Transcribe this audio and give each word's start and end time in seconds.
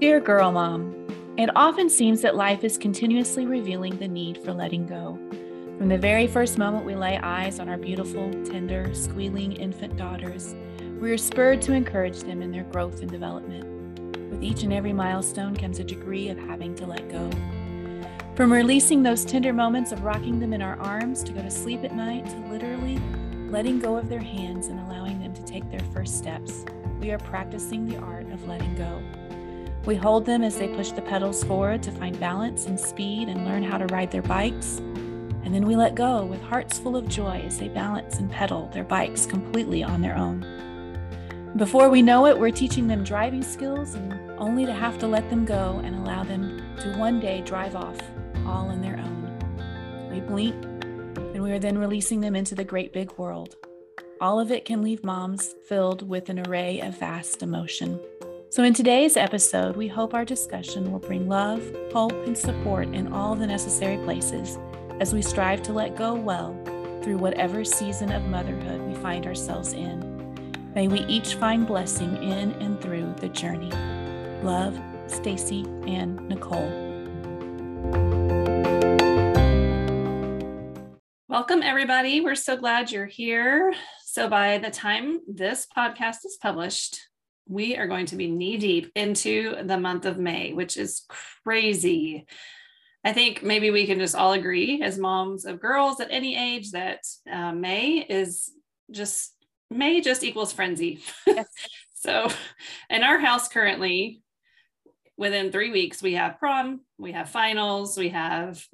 Dear 0.00 0.18
Girl 0.18 0.50
Mom, 0.50 0.94
it 1.36 1.50
often 1.54 1.90
seems 1.90 2.22
that 2.22 2.34
life 2.34 2.64
is 2.64 2.78
continuously 2.78 3.44
revealing 3.44 3.98
the 3.98 4.08
need 4.08 4.38
for 4.38 4.54
letting 4.54 4.86
go. 4.86 5.18
From 5.76 5.90
the 5.90 5.98
very 5.98 6.26
first 6.26 6.56
moment 6.56 6.86
we 6.86 6.94
lay 6.94 7.18
eyes 7.18 7.60
on 7.60 7.68
our 7.68 7.76
beautiful, 7.76 8.30
tender, 8.42 8.94
squealing 8.94 9.52
infant 9.52 9.98
daughters, 9.98 10.54
we 11.02 11.10
are 11.10 11.18
spurred 11.18 11.60
to 11.60 11.74
encourage 11.74 12.20
them 12.20 12.40
in 12.40 12.50
their 12.50 12.64
growth 12.64 13.02
and 13.02 13.10
development. 13.10 14.00
With 14.30 14.42
each 14.42 14.62
and 14.62 14.72
every 14.72 14.94
milestone 14.94 15.54
comes 15.54 15.80
a 15.80 15.84
degree 15.84 16.30
of 16.30 16.38
having 16.38 16.74
to 16.76 16.86
let 16.86 17.06
go. 17.10 17.28
From 18.36 18.50
releasing 18.50 19.02
those 19.02 19.22
tender 19.22 19.52
moments 19.52 19.92
of 19.92 20.02
rocking 20.02 20.40
them 20.40 20.54
in 20.54 20.62
our 20.62 20.80
arms 20.80 21.22
to 21.24 21.32
go 21.32 21.42
to 21.42 21.50
sleep 21.50 21.84
at 21.84 21.94
night 21.94 22.24
to 22.24 22.38
literally 22.50 22.98
letting 23.50 23.78
go 23.78 23.98
of 23.98 24.08
their 24.08 24.18
hands 24.18 24.68
and 24.68 24.80
allowing 24.80 25.20
them 25.20 25.34
to 25.34 25.44
take 25.44 25.70
their 25.70 25.86
first 25.92 26.16
steps, 26.16 26.64
we 27.00 27.10
are 27.10 27.18
practicing 27.18 27.84
the 27.84 27.98
art 27.98 28.32
of 28.32 28.48
letting 28.48 28.74
go. 28.76 29.02
We 29.86 29.96
hold 29.96 30.26
them 30.26 30.42
as 30.42 30.58
they 30.58 30.68
push 30.68 30.90
the 30.90 31.00
pedals 31.00 31.42
forward 31.42 31.82
to 31.84 31.90
find 31.92 32.18
balance 32.20 32.66
and 32.66 32.78
speed 32.78 33.28
and 33.28 33.46
learn 33.46 33.62
how 33.62 33.78
to 33.78 33.86
ride 33.86 34.10
their 34.10 34.22
bikes. 34.22 34.78
And 35.42 35.54
then 35.54 35.66
we 35.66 35.74
let 35.74 35.94
go 35.94 36.24
with 36.24 36.42
hearts 36.42 36.78
full 36.78 36.96
of 36.96 37.08
joy 37.08 37.42
as 37.46 37.58
they 37.58 37.68
balance 37.68 38.18
and 38.18 38.30
pedal 38.30 38.68
their 38.74 38.84
bikes 38.84 39.24
completely 39.24 39.82
on 39.82 40.02
their 40.02 40.16
own. 40.16 40.44
Before 41.56 41.88
we 41.88 42.02
know 42.02 42.26
it, 42.26 42.38
we're 42.38 42.50
teaching 42.50 42.88
them 42.88 43.02
driving 43.02 43.42
skills 43.42 43.94
and 43.94 44.12
only 44.38 44.66
to 44.66 44.72
have 44.72 44.98
to 44.98 45.06
let 45.06 45.28
them 45.30 45.44
go 45.46 45.80
and 45.82 45.96
allow 45.96 46.24
them 46.24 46.62
to 46.80 46.96
one 46.98 47.18
day 47.18 47.40
drive 47.40 47.74
off 47.74 47.98
all 48.46 48.68
on 48.68 48.82
their 48.82 48.98
own. 48.98 50.10
We 50.12 50.20
blink 50.20 50.54
and 51.34 51.42
we 51.42 51.52
are 51.52 51.58
then 51.58 51.78
releasing 51.78 52.20
them 52.20 52.36
into 52.36 52.54
the 52.54 52.64
great 52.64 52.92
big 52.92 53.12
world. 53.16 53.56
All 54.20 54.38
of 54.38 54.52
it 54.52 54.66
can 54.66 54.82
leave 54.82 55.02
moms 55.02 55.54
filled 55.66 56.06
with 56.06 56.28
an 56.28 56.46
array 56.46 56.80
of 56.80 56.98
vast 56.98 57.42
emotion. 57.42 57.98
So, 58.50 58.64
in 58.64 58.74
today's 58.74 59.16
episode, 59.16 59.76
we 59.76 59.86
hope 59.86 60.12
our 60.12 60.24
discussion 60.24 60.90
will 60.90 60.98
bring 60.98 61.28
love, 61.28 61.62
hope, 61.92 62.26
and 62.26 62.36
support 62.36 62.88
in 62.88 63.12
all 63.12 63.36
the 63.36 63.46
necessary 63.46 63.96
places 63.98 64.58
as 64.98 65.14
we 65.14 65.22
strive 65.22 65.62
to 65.62 65.72
let 65.72 65.94
go 65.94 66.14
well 66.14 66.60
through 67.00 67.18
whatever 67.18 67.64
season 67.64 68.10
of 68.10 68.24
motherhood 68.24 68.80
we 68.80 68.96
find 68.96 69.24
ourselves 69.24 69.72
in. 69.72 70.42
May 70.74 70.88
we 70.88 70.98
each 71.02 71.36
find 71.36 71.64
blessing 71.64 72.16
in 72.24 72.50
and 72.54 72.80
through 72.80 73.14
the 73.18 73.28
journey. 73.28 73.70
Love, 74.42 74.76
Stacy 75.06 75.62
and 75.86 76.18
Nicole. 76.28 76.68
Welcome, 81.28 81.62
everybody. 81.62 82.20
We're 82.20 82.34
so 82.34 82.56
glad 82.56 82.90
you're 82.90 83.06
here. 83.06 83.72
So, 84.04 84.28
by 84.28 84.58
the 84.58 84.70
time 84.70 85.20
this 85.28 85.68
podcast 85.72 86.24
is 86.24 86.36
published, 86.42 87.09
we 87.50 87.76
are 87.76 87.88
going 87.88 88.06
to 88.06 88.16
be 88.16 88.30
knee 88.30 88.56
deep 88.56 88.92
into 88.94 89.56
the 89.64 89.76
month 89.76 90.06
of 90.06 90.18
May, 90.18 90.52
which 90.52 90.76
is 90.76 91.04
crazy. 91.44 92.26
I 93.04 93.12
think 93.12 93.42
maybe 93.42 93.72
we 93.72 93.86
can 93.86 93.98
just 93.98 94.14
all 94.14 94.32
agree 94.32 94.82
as 94.82 94.98
moms 94.98 95.44
of 95.44 95.60
girls 95.60 96.00
at 96.00 96.12
any 96.12 96.36
age 96.36 96.70
that 96.70 97.00
uh, 97.30 97.52
May 97.52 98.06
is 98.08 98.52
just, 98.92 99.34
May 99.68 100.00
just 100.00 100.22
equals 100.22 100.52
frenzy. 100.52 101.00
Yes. 101.26 101.48
so, 101.94 102.28
in 102.88 103.02
our 103.02 103.18
house 103.18 103.48
currently, 103.48 104.22
within 105.16 105.50
three 105.50 105.70
weeks, 105.70 106.00
we 106.00 106.14
have 106.14 106.38
prom, 106.38 106.82
we 106.98 107.12
have 107.12 107.30
finals, 107.30 107.98
we 107.98 108.10
have 108.10 108.64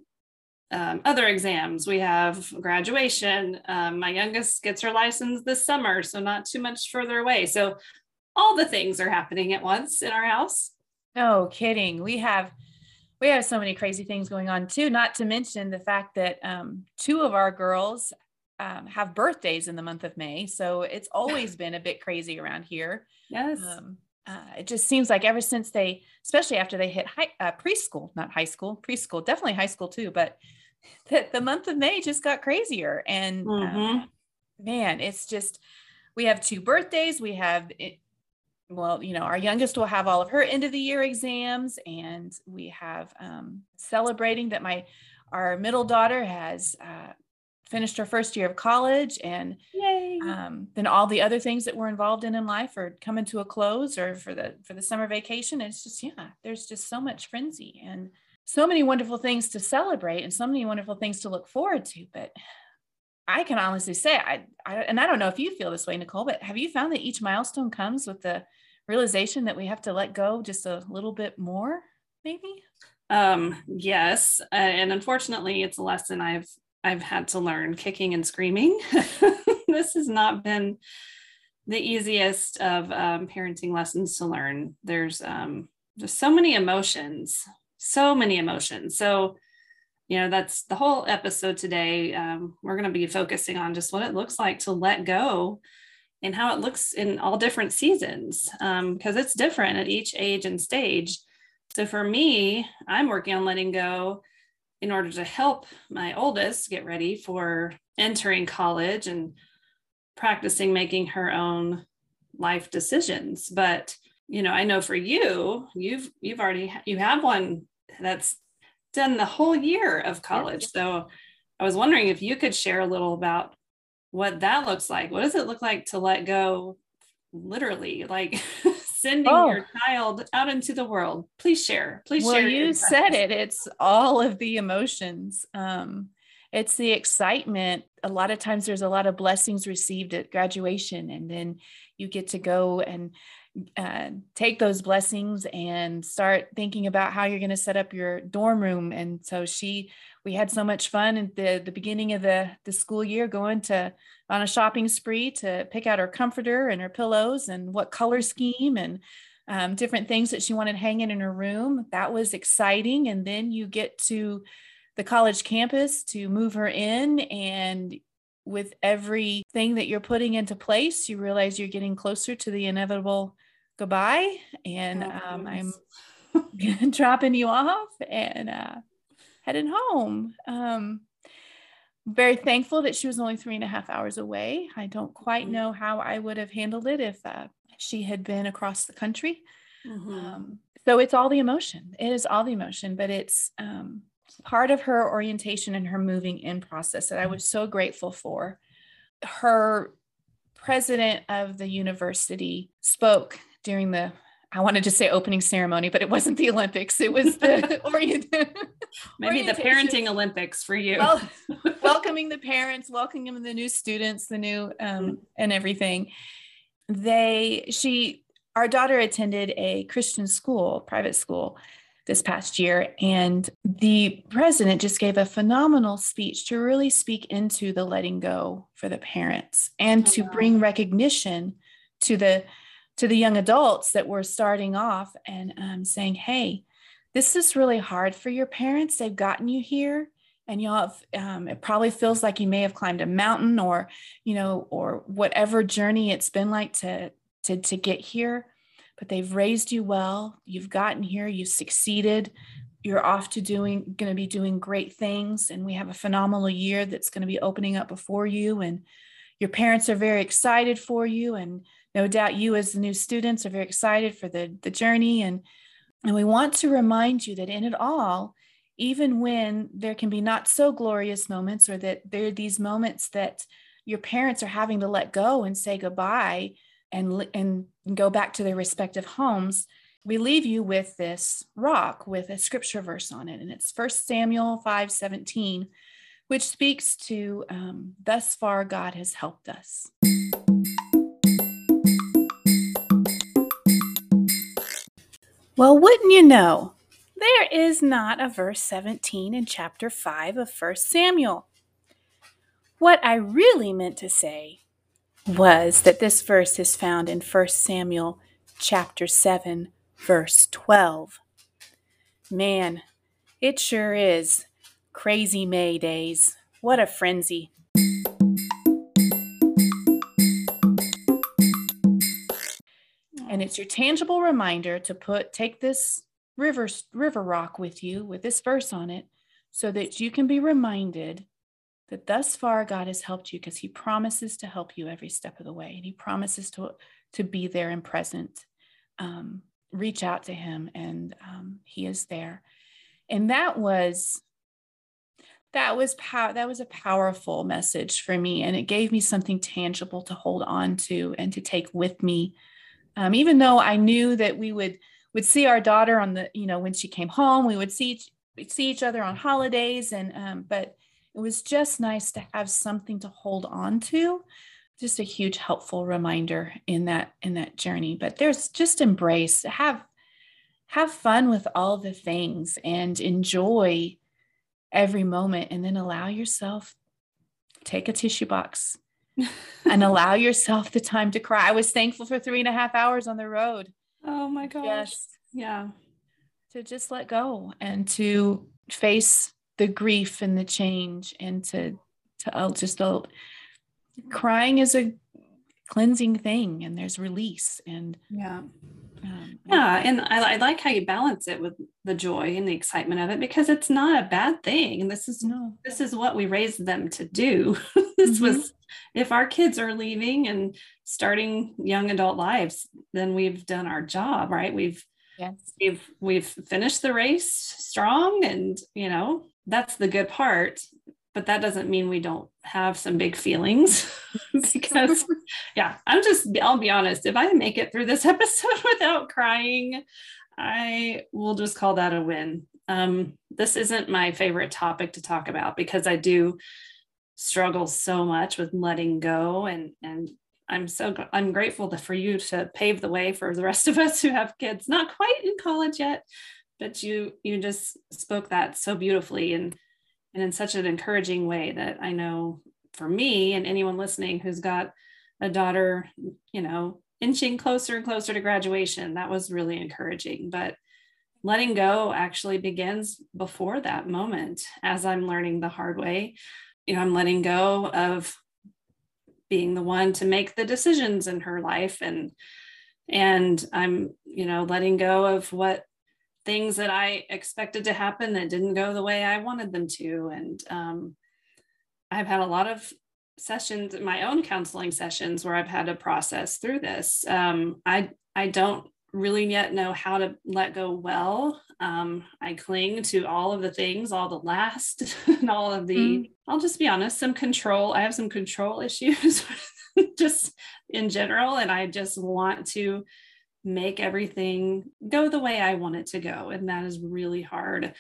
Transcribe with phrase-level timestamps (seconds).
[0.71, 1.87] um, other exams.
[1.87, 3.61] We have graduation.
[3.69, 7.47] Um, my youngest gets her license this summer, so not too much further away.
[7.47, 7.77] So
[8.37, 10.71] all the things are happening at once in our house.
[11.15, 12.03] No kidding.
[12.03, 12.53] We have
[13.21, 14.91] we have so many crazy things going on too.
[14.91, 18.13] Not to mention the fact that um, two of our girls
[18.61, 22.39] um, have birthdays in the month of May, so it's always been a bit crazy
[22.39, 23.07] around here.
[23.31, 23.61] Yes.
[23.63, 23.97] Um,
[24.27, 28.11] uh, it just seems like ever since they, especially after they hit high, uh, preschool,
[28.17, 30.37] not high school, preschool, definitely high school too, but
[31.09, 33.03] the, the month of May just got crazier.
[33.07, 33.77] And mm-hmm.
[33.77, 34.09] um,
[34.61, 35.61] man, it's just,
[36.17, 37.21] we have two birthdays.
[37.21, 38.01] We have it,
[38.69, 41.79] well, you know, our youngest will have all of her end of the year exams,
[41.87, 44.85] and we have um, celebrating that my
[45.33, 47.13] our middle daughter has uh,
[47.71, 49.57] finished her first year of college, and
[50.29, 53.41] um, then all the other things that we're involved in in life are coming to
[53.41, 55.61] a close, or for the for the summer vacation.
[55.61, 58.11] It's just yeah, there's just so much frenzy and
[58.45, 62.07] so many wonderful things to celebrate, and so many wonderful things to look forward to,
[62.13, 62.33] but.
[63.29, 65.97] I can honestly say, I, I, and I don't know if you feel this way,
[65.97, 68.45] Nicole, but have you found that each milestone comes with the
[68.89, 71.81] realization that we have to let go just a little bit more,
[72.25, 72.63] maybe?
[73.11, 76.49] Um, yes, uh, and unfortunately, it's a lesson I've
[76.83, 78.79] I've had to learn kicking and screaming.
[79.67, 80.79] this has not been
[81.67, 84.77] the easiest of um, parenting lessons to learn.
[84.85, 87.43] There's um, just so many emotions,
[87.77, 88.97] so many emotions.
[88.97, 89.37] So,
[90.09, 92.15] you know, that's the whole episode today.
[92.15, 95.61] Um, we're going to be focusing on just what it looks like to let go
[96.23, 100.45] and how it looks in all different seasons because um, it's different at each age
[100.45, 101.19] and stage.
[101.75, 104.23] So for me, I'm working on letting go
[104.81, 109.35] in order to help my oldest get ready for entering college and
[110.17, 111.85] practicing making her own
[112.39, 113.49] life decisions.
[113.49, 113.97] But
[114.29, 117.67] you know, I know for you, you've you've already you have one
[118.01, 118.37] that's
[118.97, 120.67] done the whole year of college.
[120.67, 121.07] So
[121.61, 123.55] I was wondering if you could share a little about
[124.11, 125.11] what that looks like.
[125.11, 126.77] What does it look like to let go
[127.33, 128.05] literally?
[128.05, 128.43] Like
[128.85, 129.51] sending oh.
[129.51, 131.29] your child out into the world.
[131.39, 132.03] Please share.
[132.07, 132.49] Please well, share.
[132.49, 133.31] you said it.
[133.31, 135.47] It's all of the emotions.
[135.55, 136.09] Um,
[136.53, 137.85] it's the excitement.
[138.03, 141.57] A lot of times there's a lot of blessings received at graduation, and then
[141.99, 143.13] you get to go and
[143.77, 148.21] uh, take those blessings and start thinking about how you're going to set up your
[148.21, 148.93] dorm room.
[148.93, 149.91] And so she,
[150.25, 153.63] we had so much fun at the, the beginning of the, the school year going
[153.63, 153.93] to
[154.29, 158.21] on a shopping spree to pick out her comforter and her pillows and what color
[158.23, 159.01] scheme and
[159.49, 161.87] um, different things that she wanted hanging in her room.
[161.93, 163.09] That was exciting.
[163.09, 164.43] And then you get to
[164.97, 167.95] the college campus to move her in and
[168.47, 173.35] with everything that you're putting into place, you realize you're getting closer to the inevitable
[173.77, 175.73] goodbye and oh, um, i'm
[176.91, 178.77] dropping you off and uh,
[179.43, 181.01] heading home um,
[182.07, 185.45] very thankful that she was only three and a half hours away i don't quite
[185.45, 185.55] mm-hmm.
[185.55, 187.47] know how i would have handled it if uh,
[187.79, 189.41] she had been across the country
[189.87, 190.13] mm-hmm.
[190.13, 191.97] um, so it's all the emotion.
[191.99, 194.03] It is all the emotion, but it's um,
[194.45, 198.61] part of her orientation and her moving in process that I was so grateful for.
[199.25, 199.93] Her
[200.55, 204.13] president of the university spoke during the
[204.53, 207.01] I wanted to say opening ceremony, but it wasn't the Olympics.
[207.01, 208.35] It was the orient-
[209.19, 210.99] maybe the parenting Olympics for you.
[210.99, 211.21] Well,
[211.83, 216.13] welcoming the parents, welcoming the new students, the new um, and everything.
[216.89, 218.23] They, she,
[218.55, 221.59] our daughter attended a Christian school, private school,
[222.07, 227.73] this past year, and the president just gave a phenomenal speech to really speak into
[227.73, 230.31] the letting go for the parents and oh, to wow.
[230.33, 231.57] bring recognition
[232.03, 232.45] to the
[232.97, 236.65] to the young adults that were starting off and um, saying, hey,
[237.15, 238.97] this is really hard for your parents.
[238.97, 240.11] They've gotten you here.
[240.49, 243.89] And y'all, have, um, it probably feels like you may have climbed a mountain or,
[244.25, 247.11] you know, or whatever journey it's been like to,
[247.45, 248.47] to, to get here.
[248.99, 250.41] But they've raised you well.
[250.45, 251.27] You've gotten here.
[251.27, 252.31] You've succeeded.
[252.83, 255.51] You're off to doing, going to be doing great things.
[255.51, 258.61] And we have a phenomenal year that's going to be opening up before you.
[258.61, 258.85] And
[259.41, 261.35] your parents are very excited for you.
[261.35, 265.23] And no doubt you as the new students are very excited for the, the journey
[265.23, 265.41] and
[266.05, 268.35] and we want to remind you that in it all
[268.79, 273.09] even when there can be not so glorious moments or that there are these moments
[273.09, 273.43] that
[273.87, 276.53] your parents are having to let go and say goodbye
[276.93, 279.67] and and go back to their respective homes
[280.05, 284.07] we leave you with this rock with a scripture verse on it and it's First
[284.07, 285.69] samuel 5 17
[286.29, 289.91] which speaks to um, thus far god has helped us
[295.57, 296.75] Well, wouldn't you know?
[297.17, 301.47] There is not a verse 17 in chapter 5 of 1 Samuel.
[302.79, 304.61] What I really meant to say
[305.27, 308.19] was that this verse is found in 1 Samuel
[308.59, 311.21] chapter 7, verse 12.
[312.31, 312.83] Man,
[313.41, 314.45] it sure is
[314.93, 316.37] crazy May days.
[316.61, 317.51] What a frenzy.
[323.29, 326.03] And it's your tangible reminder to put take this
[326.37, 329.07] river river rock with you with this verse on it
[329.51, 331.25] so that you can be reminded
[331.89, 335.39] that thus far God has helped you because he promises to help you every step
[335.39, 336.73] of the way and he promises to
[337.15, 338.45] to be there and present
[338.99, 342.43] um, reach out to him and um, he is there.
[343.09, 344.21] And that was
[345.53, 349.41] that was pow- that was a powerful message for me and it gave me something
[349.41, 352.35] tangible to hold on to and to take with me
[352.97, 354.79] um, even though I knew that we would
[355.15, 357.93] would see our daughter on the you know when she came home we would see
[357.93, 358.11] each,
[358.49, 360.77] see each other on holidays and um, but
[361.17, 364.23] it was just nice to have something to hold on to.
[364.79, 367.97] Just a huge helpful reminder in that in that journey.
[367.99, 369.83] But there's just embrace have
[370.67, 373.97] have fun with all the things and enjoy
[374.71, 376.75] every moment and then allow yourself
[377.65, 378.77] take a tissue box
[379.65, 381.49] and allow yourself the time to cry.
[381.49, 383.73] I was thankful for three and a half hours on the road.
[384.05, 384.65] Oh my gosh.
[384.65, 385.09] Yes.
[385.33, 385.69] Yeah.
[386.53, 391.79] To just let go and to face the grief and the change and to
[392.21, 393.03] to uh, just uh,
[394.11, 394.95] crying is a
[395.69, 398.43] cleansing thing and there's release and yeah
[399.07, 402.55] um, yeah, and I, I, like how you balance it with the joy and the
[402.55, 404.81] excitement of it because it's not a bad thing.
[404.81, 407.57] And this is no, this is what we raised them to do.
[407.97, 408.25] this mm-hmm.
[408.25, 408.53] was
[408.95, 414.31] if our kids are leaving and starting young adult lives, then we've done our job,
[414.31, 414.53] right?
[414.53, 414.85] We've
[415.19, 415.35] yes.
[415.61, 420.61] we've we've finished the race strong, and you know that's the good part
[421.17, 423.91] but that doesn't mean we don't have some big feelings
[424.53, 425.07] because
[425.57, 429.83] yeah i'm just i'll be honest if i make it through this episode without crying
[430.39, 432.47] i will just call that a win.
[432.69, 436.37] Um, this isn't my favorite topic to talk about because i do
[437.15, 440.11] struggle so much with letting go and and
[440.51, 443.79] i'm so i'm grateful to, for you to pave the way for the rest of
[443.79, 446.03] us who have kids not quite in college yet
[446.59, 449.57] but you you just spoke that so beautifully and
[450.17, 452.41] and in such an encouraging way that I know
[452.73, 454.73] for me and anyone listening who's got
[455.21, 455.91] a daughter,
[456.33, 460.31] you know, inching closer and closer to graduation, that was really encouraging.
[460.31, 460.57] But
[461.23, 466.15] letting go actually begins before that moment as I'm learning the hard way.
[466.67, 468.17] You know, I'm letting go of
[469.29, 472.13] being the one to make the decisions in her life and
[472.89, 475.65] and I'm, you know, letting go of what
[476.27, 480.11] things that I expected to happen that didn't go the way I wanted them to.
[480.13, 480.97] And um,
[481.91, 482.71] I've had a lot of
[483.19, 487.05] sessions, my own counseling sessions, where I've had to process through this.
[487.09, 491.41] Um, I I don't really yet know how to let go well.
[491.61, 495.77] Um, I cling to all of the things, all the last, and all of the,
[495.77, 496.11] mm.
[496.29, 497.73] I'll just be honest, some control.
[497.73, 499.25] I have some control issues
[499.99, 500.35] just
[500.69, 501.37] in general.
[501.37, 502.85] And I just want to
[503.47, 506.31] make everything go the way I want it to go.
[506.31, 507.73] And that is really hard.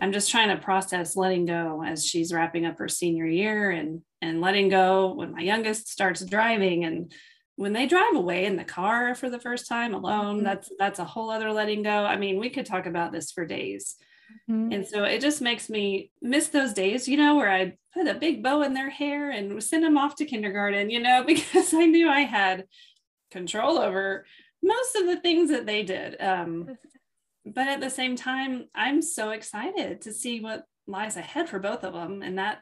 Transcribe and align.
I'm 0.00 0.12
just 0.12 0.30
trying 0.30 0.50
to 0.50 0.62
process 0.62 1.16
letting 1.16 1.46
go 1.46 1.82
as 1.84 2.06
she's 2.06 2.32
wrapping 2.32 2.66
up 2.66 2.78
her 2.78 2.88
senior 2.88 3.26
year 3.26 3.70
and 3.70 4.02
and 4.20 4.40
letting 4.40 4.68
go 4.68 5.14
when 5.14 5.32
my 5.32 5.40
youngest 5.40 5.88
starts 5.88 6.24
driving 6.24 6.84
and 6.84 7.12
when 7.56 7.72
they 7.72 7.86
drive 7.86 8.14
away 8.14 8.44
in 8.44 8.56
the 8.56 8.64
car 8.64 9.14
for 9.14 9.30
the 9.30 9.40
first 9.40 9.66
time 9.66 9.94
alone 9.94 10.36
mm-hmm. 10.36 10.44
that's 10.44 10.70
that's 10.78 10.98
a 10.98 11.04
whole 11.04 11.30
other 11.30 11.52
letting 11.52 11.82
go 11.82 12.04
i 12.04 12.16
mean 12.16 12.38
we 12.38 12.50
could 12.50 12.66
talk 12.66 12.86
about 12.86 13.12
this 13.12 13.30
for 13.30 13.46
days 13.46 13.96
mm-hmm. 14.50 14.72
and 14.72 14.86
so 14.86 15.04
it 15.04 15.20
just 15.20 15.40
makes 15.40 15.70
me 15.70 16.10
miss 16.20 16.48
those 16.48 16.72
days 16.72 17.08
you 17.08 17.16
know 17.16 17.36
where 17.36 17.50
i 17.50 17.76
put 17.94 18.08
a 18.08 18.14
big 18.14 18.42
bow 18.42 18.62
in 18.62 18.74
their 18.74 18.90
hair 18.90 19.30
and 19.30 19.62
send 19.62 19.84
them 19.84 19.98
off 19.98 20.16
to 20.16 20.24
kindergarten 20.24 20.90
you 20.90 21.00
know 21.00 21.24
because 21.26 21.72
i 21.74 21.84
knew 21.84 22.08
i 22.08 22.20
had 22.20 22.64
control 23.30 23.78
over 23.78 24.24
most 24.62 24.96
of 24.96 25.06
the 25.06 25.20
things 25.20 25.50
that 25.50 25.66
they 25.66 25.82
did 25.82 26.20
um, 26.20 26.76
but 27.46 27.68
at 27.68 27.80
the 27.80 27.90
same 27.90 28.16
time 28.16 28.66
i'm 28.74 29.00
so 29.00 29.30
excited 29.30 30.00
to 30.00 30.12
see 30.12 30.40
what 30.40 30.64
lies 30.86 31.16
ahead 31.16 31.48
for 31.48 31.58
both 31.58 31.84
of 31.84 31.92
them 31.92 32.22
and 32.22 32.38
that 32.38 32.58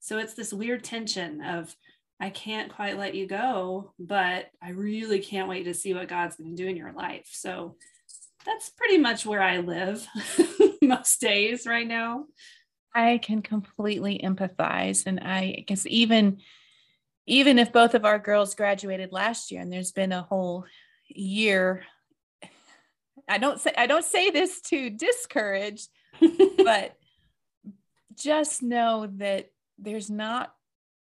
so 0.00 0.18
it's 0.18 0.34
this 0.34 0.52
weird 0.52 0.84
tension 0.84 1.42
of 1.42 1.74
I 2.18 2.30
can't 2.30 2.72
quite 2.72 2.96
let 2.96 3.14
you 3.14 3.26
go, 3.26 3.92
but 3.98 4.46
I 4.62 4.70
really 4.70 5.18
can't 5.18 5.48
wait 5.48 5.64
to 5.64 5.74
see 5.74 5.92
what 5.92 6.08
God's 6.08 6.36
going 6.36 6.56
to 6.56 6.62
do 6.62 6.68
in 6.68 6.76
your 6.76 6.92
life. 6.92 7.28
So 7.30 7.76
that's 8.44 8.70
pretty 8.70 8.96
much 8.96 9.26
where 9.26 9.42
I 9.42 9.58
live 9.58 10.06
most 10.82 11.20
days 11.20 11.66
right 11.66 11.86
now. 11.86 12.24
I 12.94 13.18
can 13.18 13.42
completely 13.42 14.20
empathize 14.24 15.02
and 15.06 15.20
I 15.20 15.64
guess 15.66 15.86
even 15.86 16.38
even 17.26 17.58
if 17.58 17.72
both 17.72 17.94
of 17.94 18.04
our 18.04 18.20
girls 18.20 18.54
graduated 18.54 19.12
last 19.12 19.50
year 19.50 19.60
and 19.60 19.70
there's 19.70 19.92
been 19.92 20.12
a 20.12 20.22
whole 20.22 20.64
year. 21.08 21.84
I 23.28 23.38
don't 23.38 23.60
say 23.60 23.72
I 23.76 23.86
don't 23.86 24.04
say 24.04 24.30
this 24.30 24.60
to 24.62 24.90
discourage 24.90 25.88
but 26.58 26.96
just 28.16 28.62
know 28.62 29.08
that 29.16 29.50
there's 29.78 30.10
not 30.10 30.54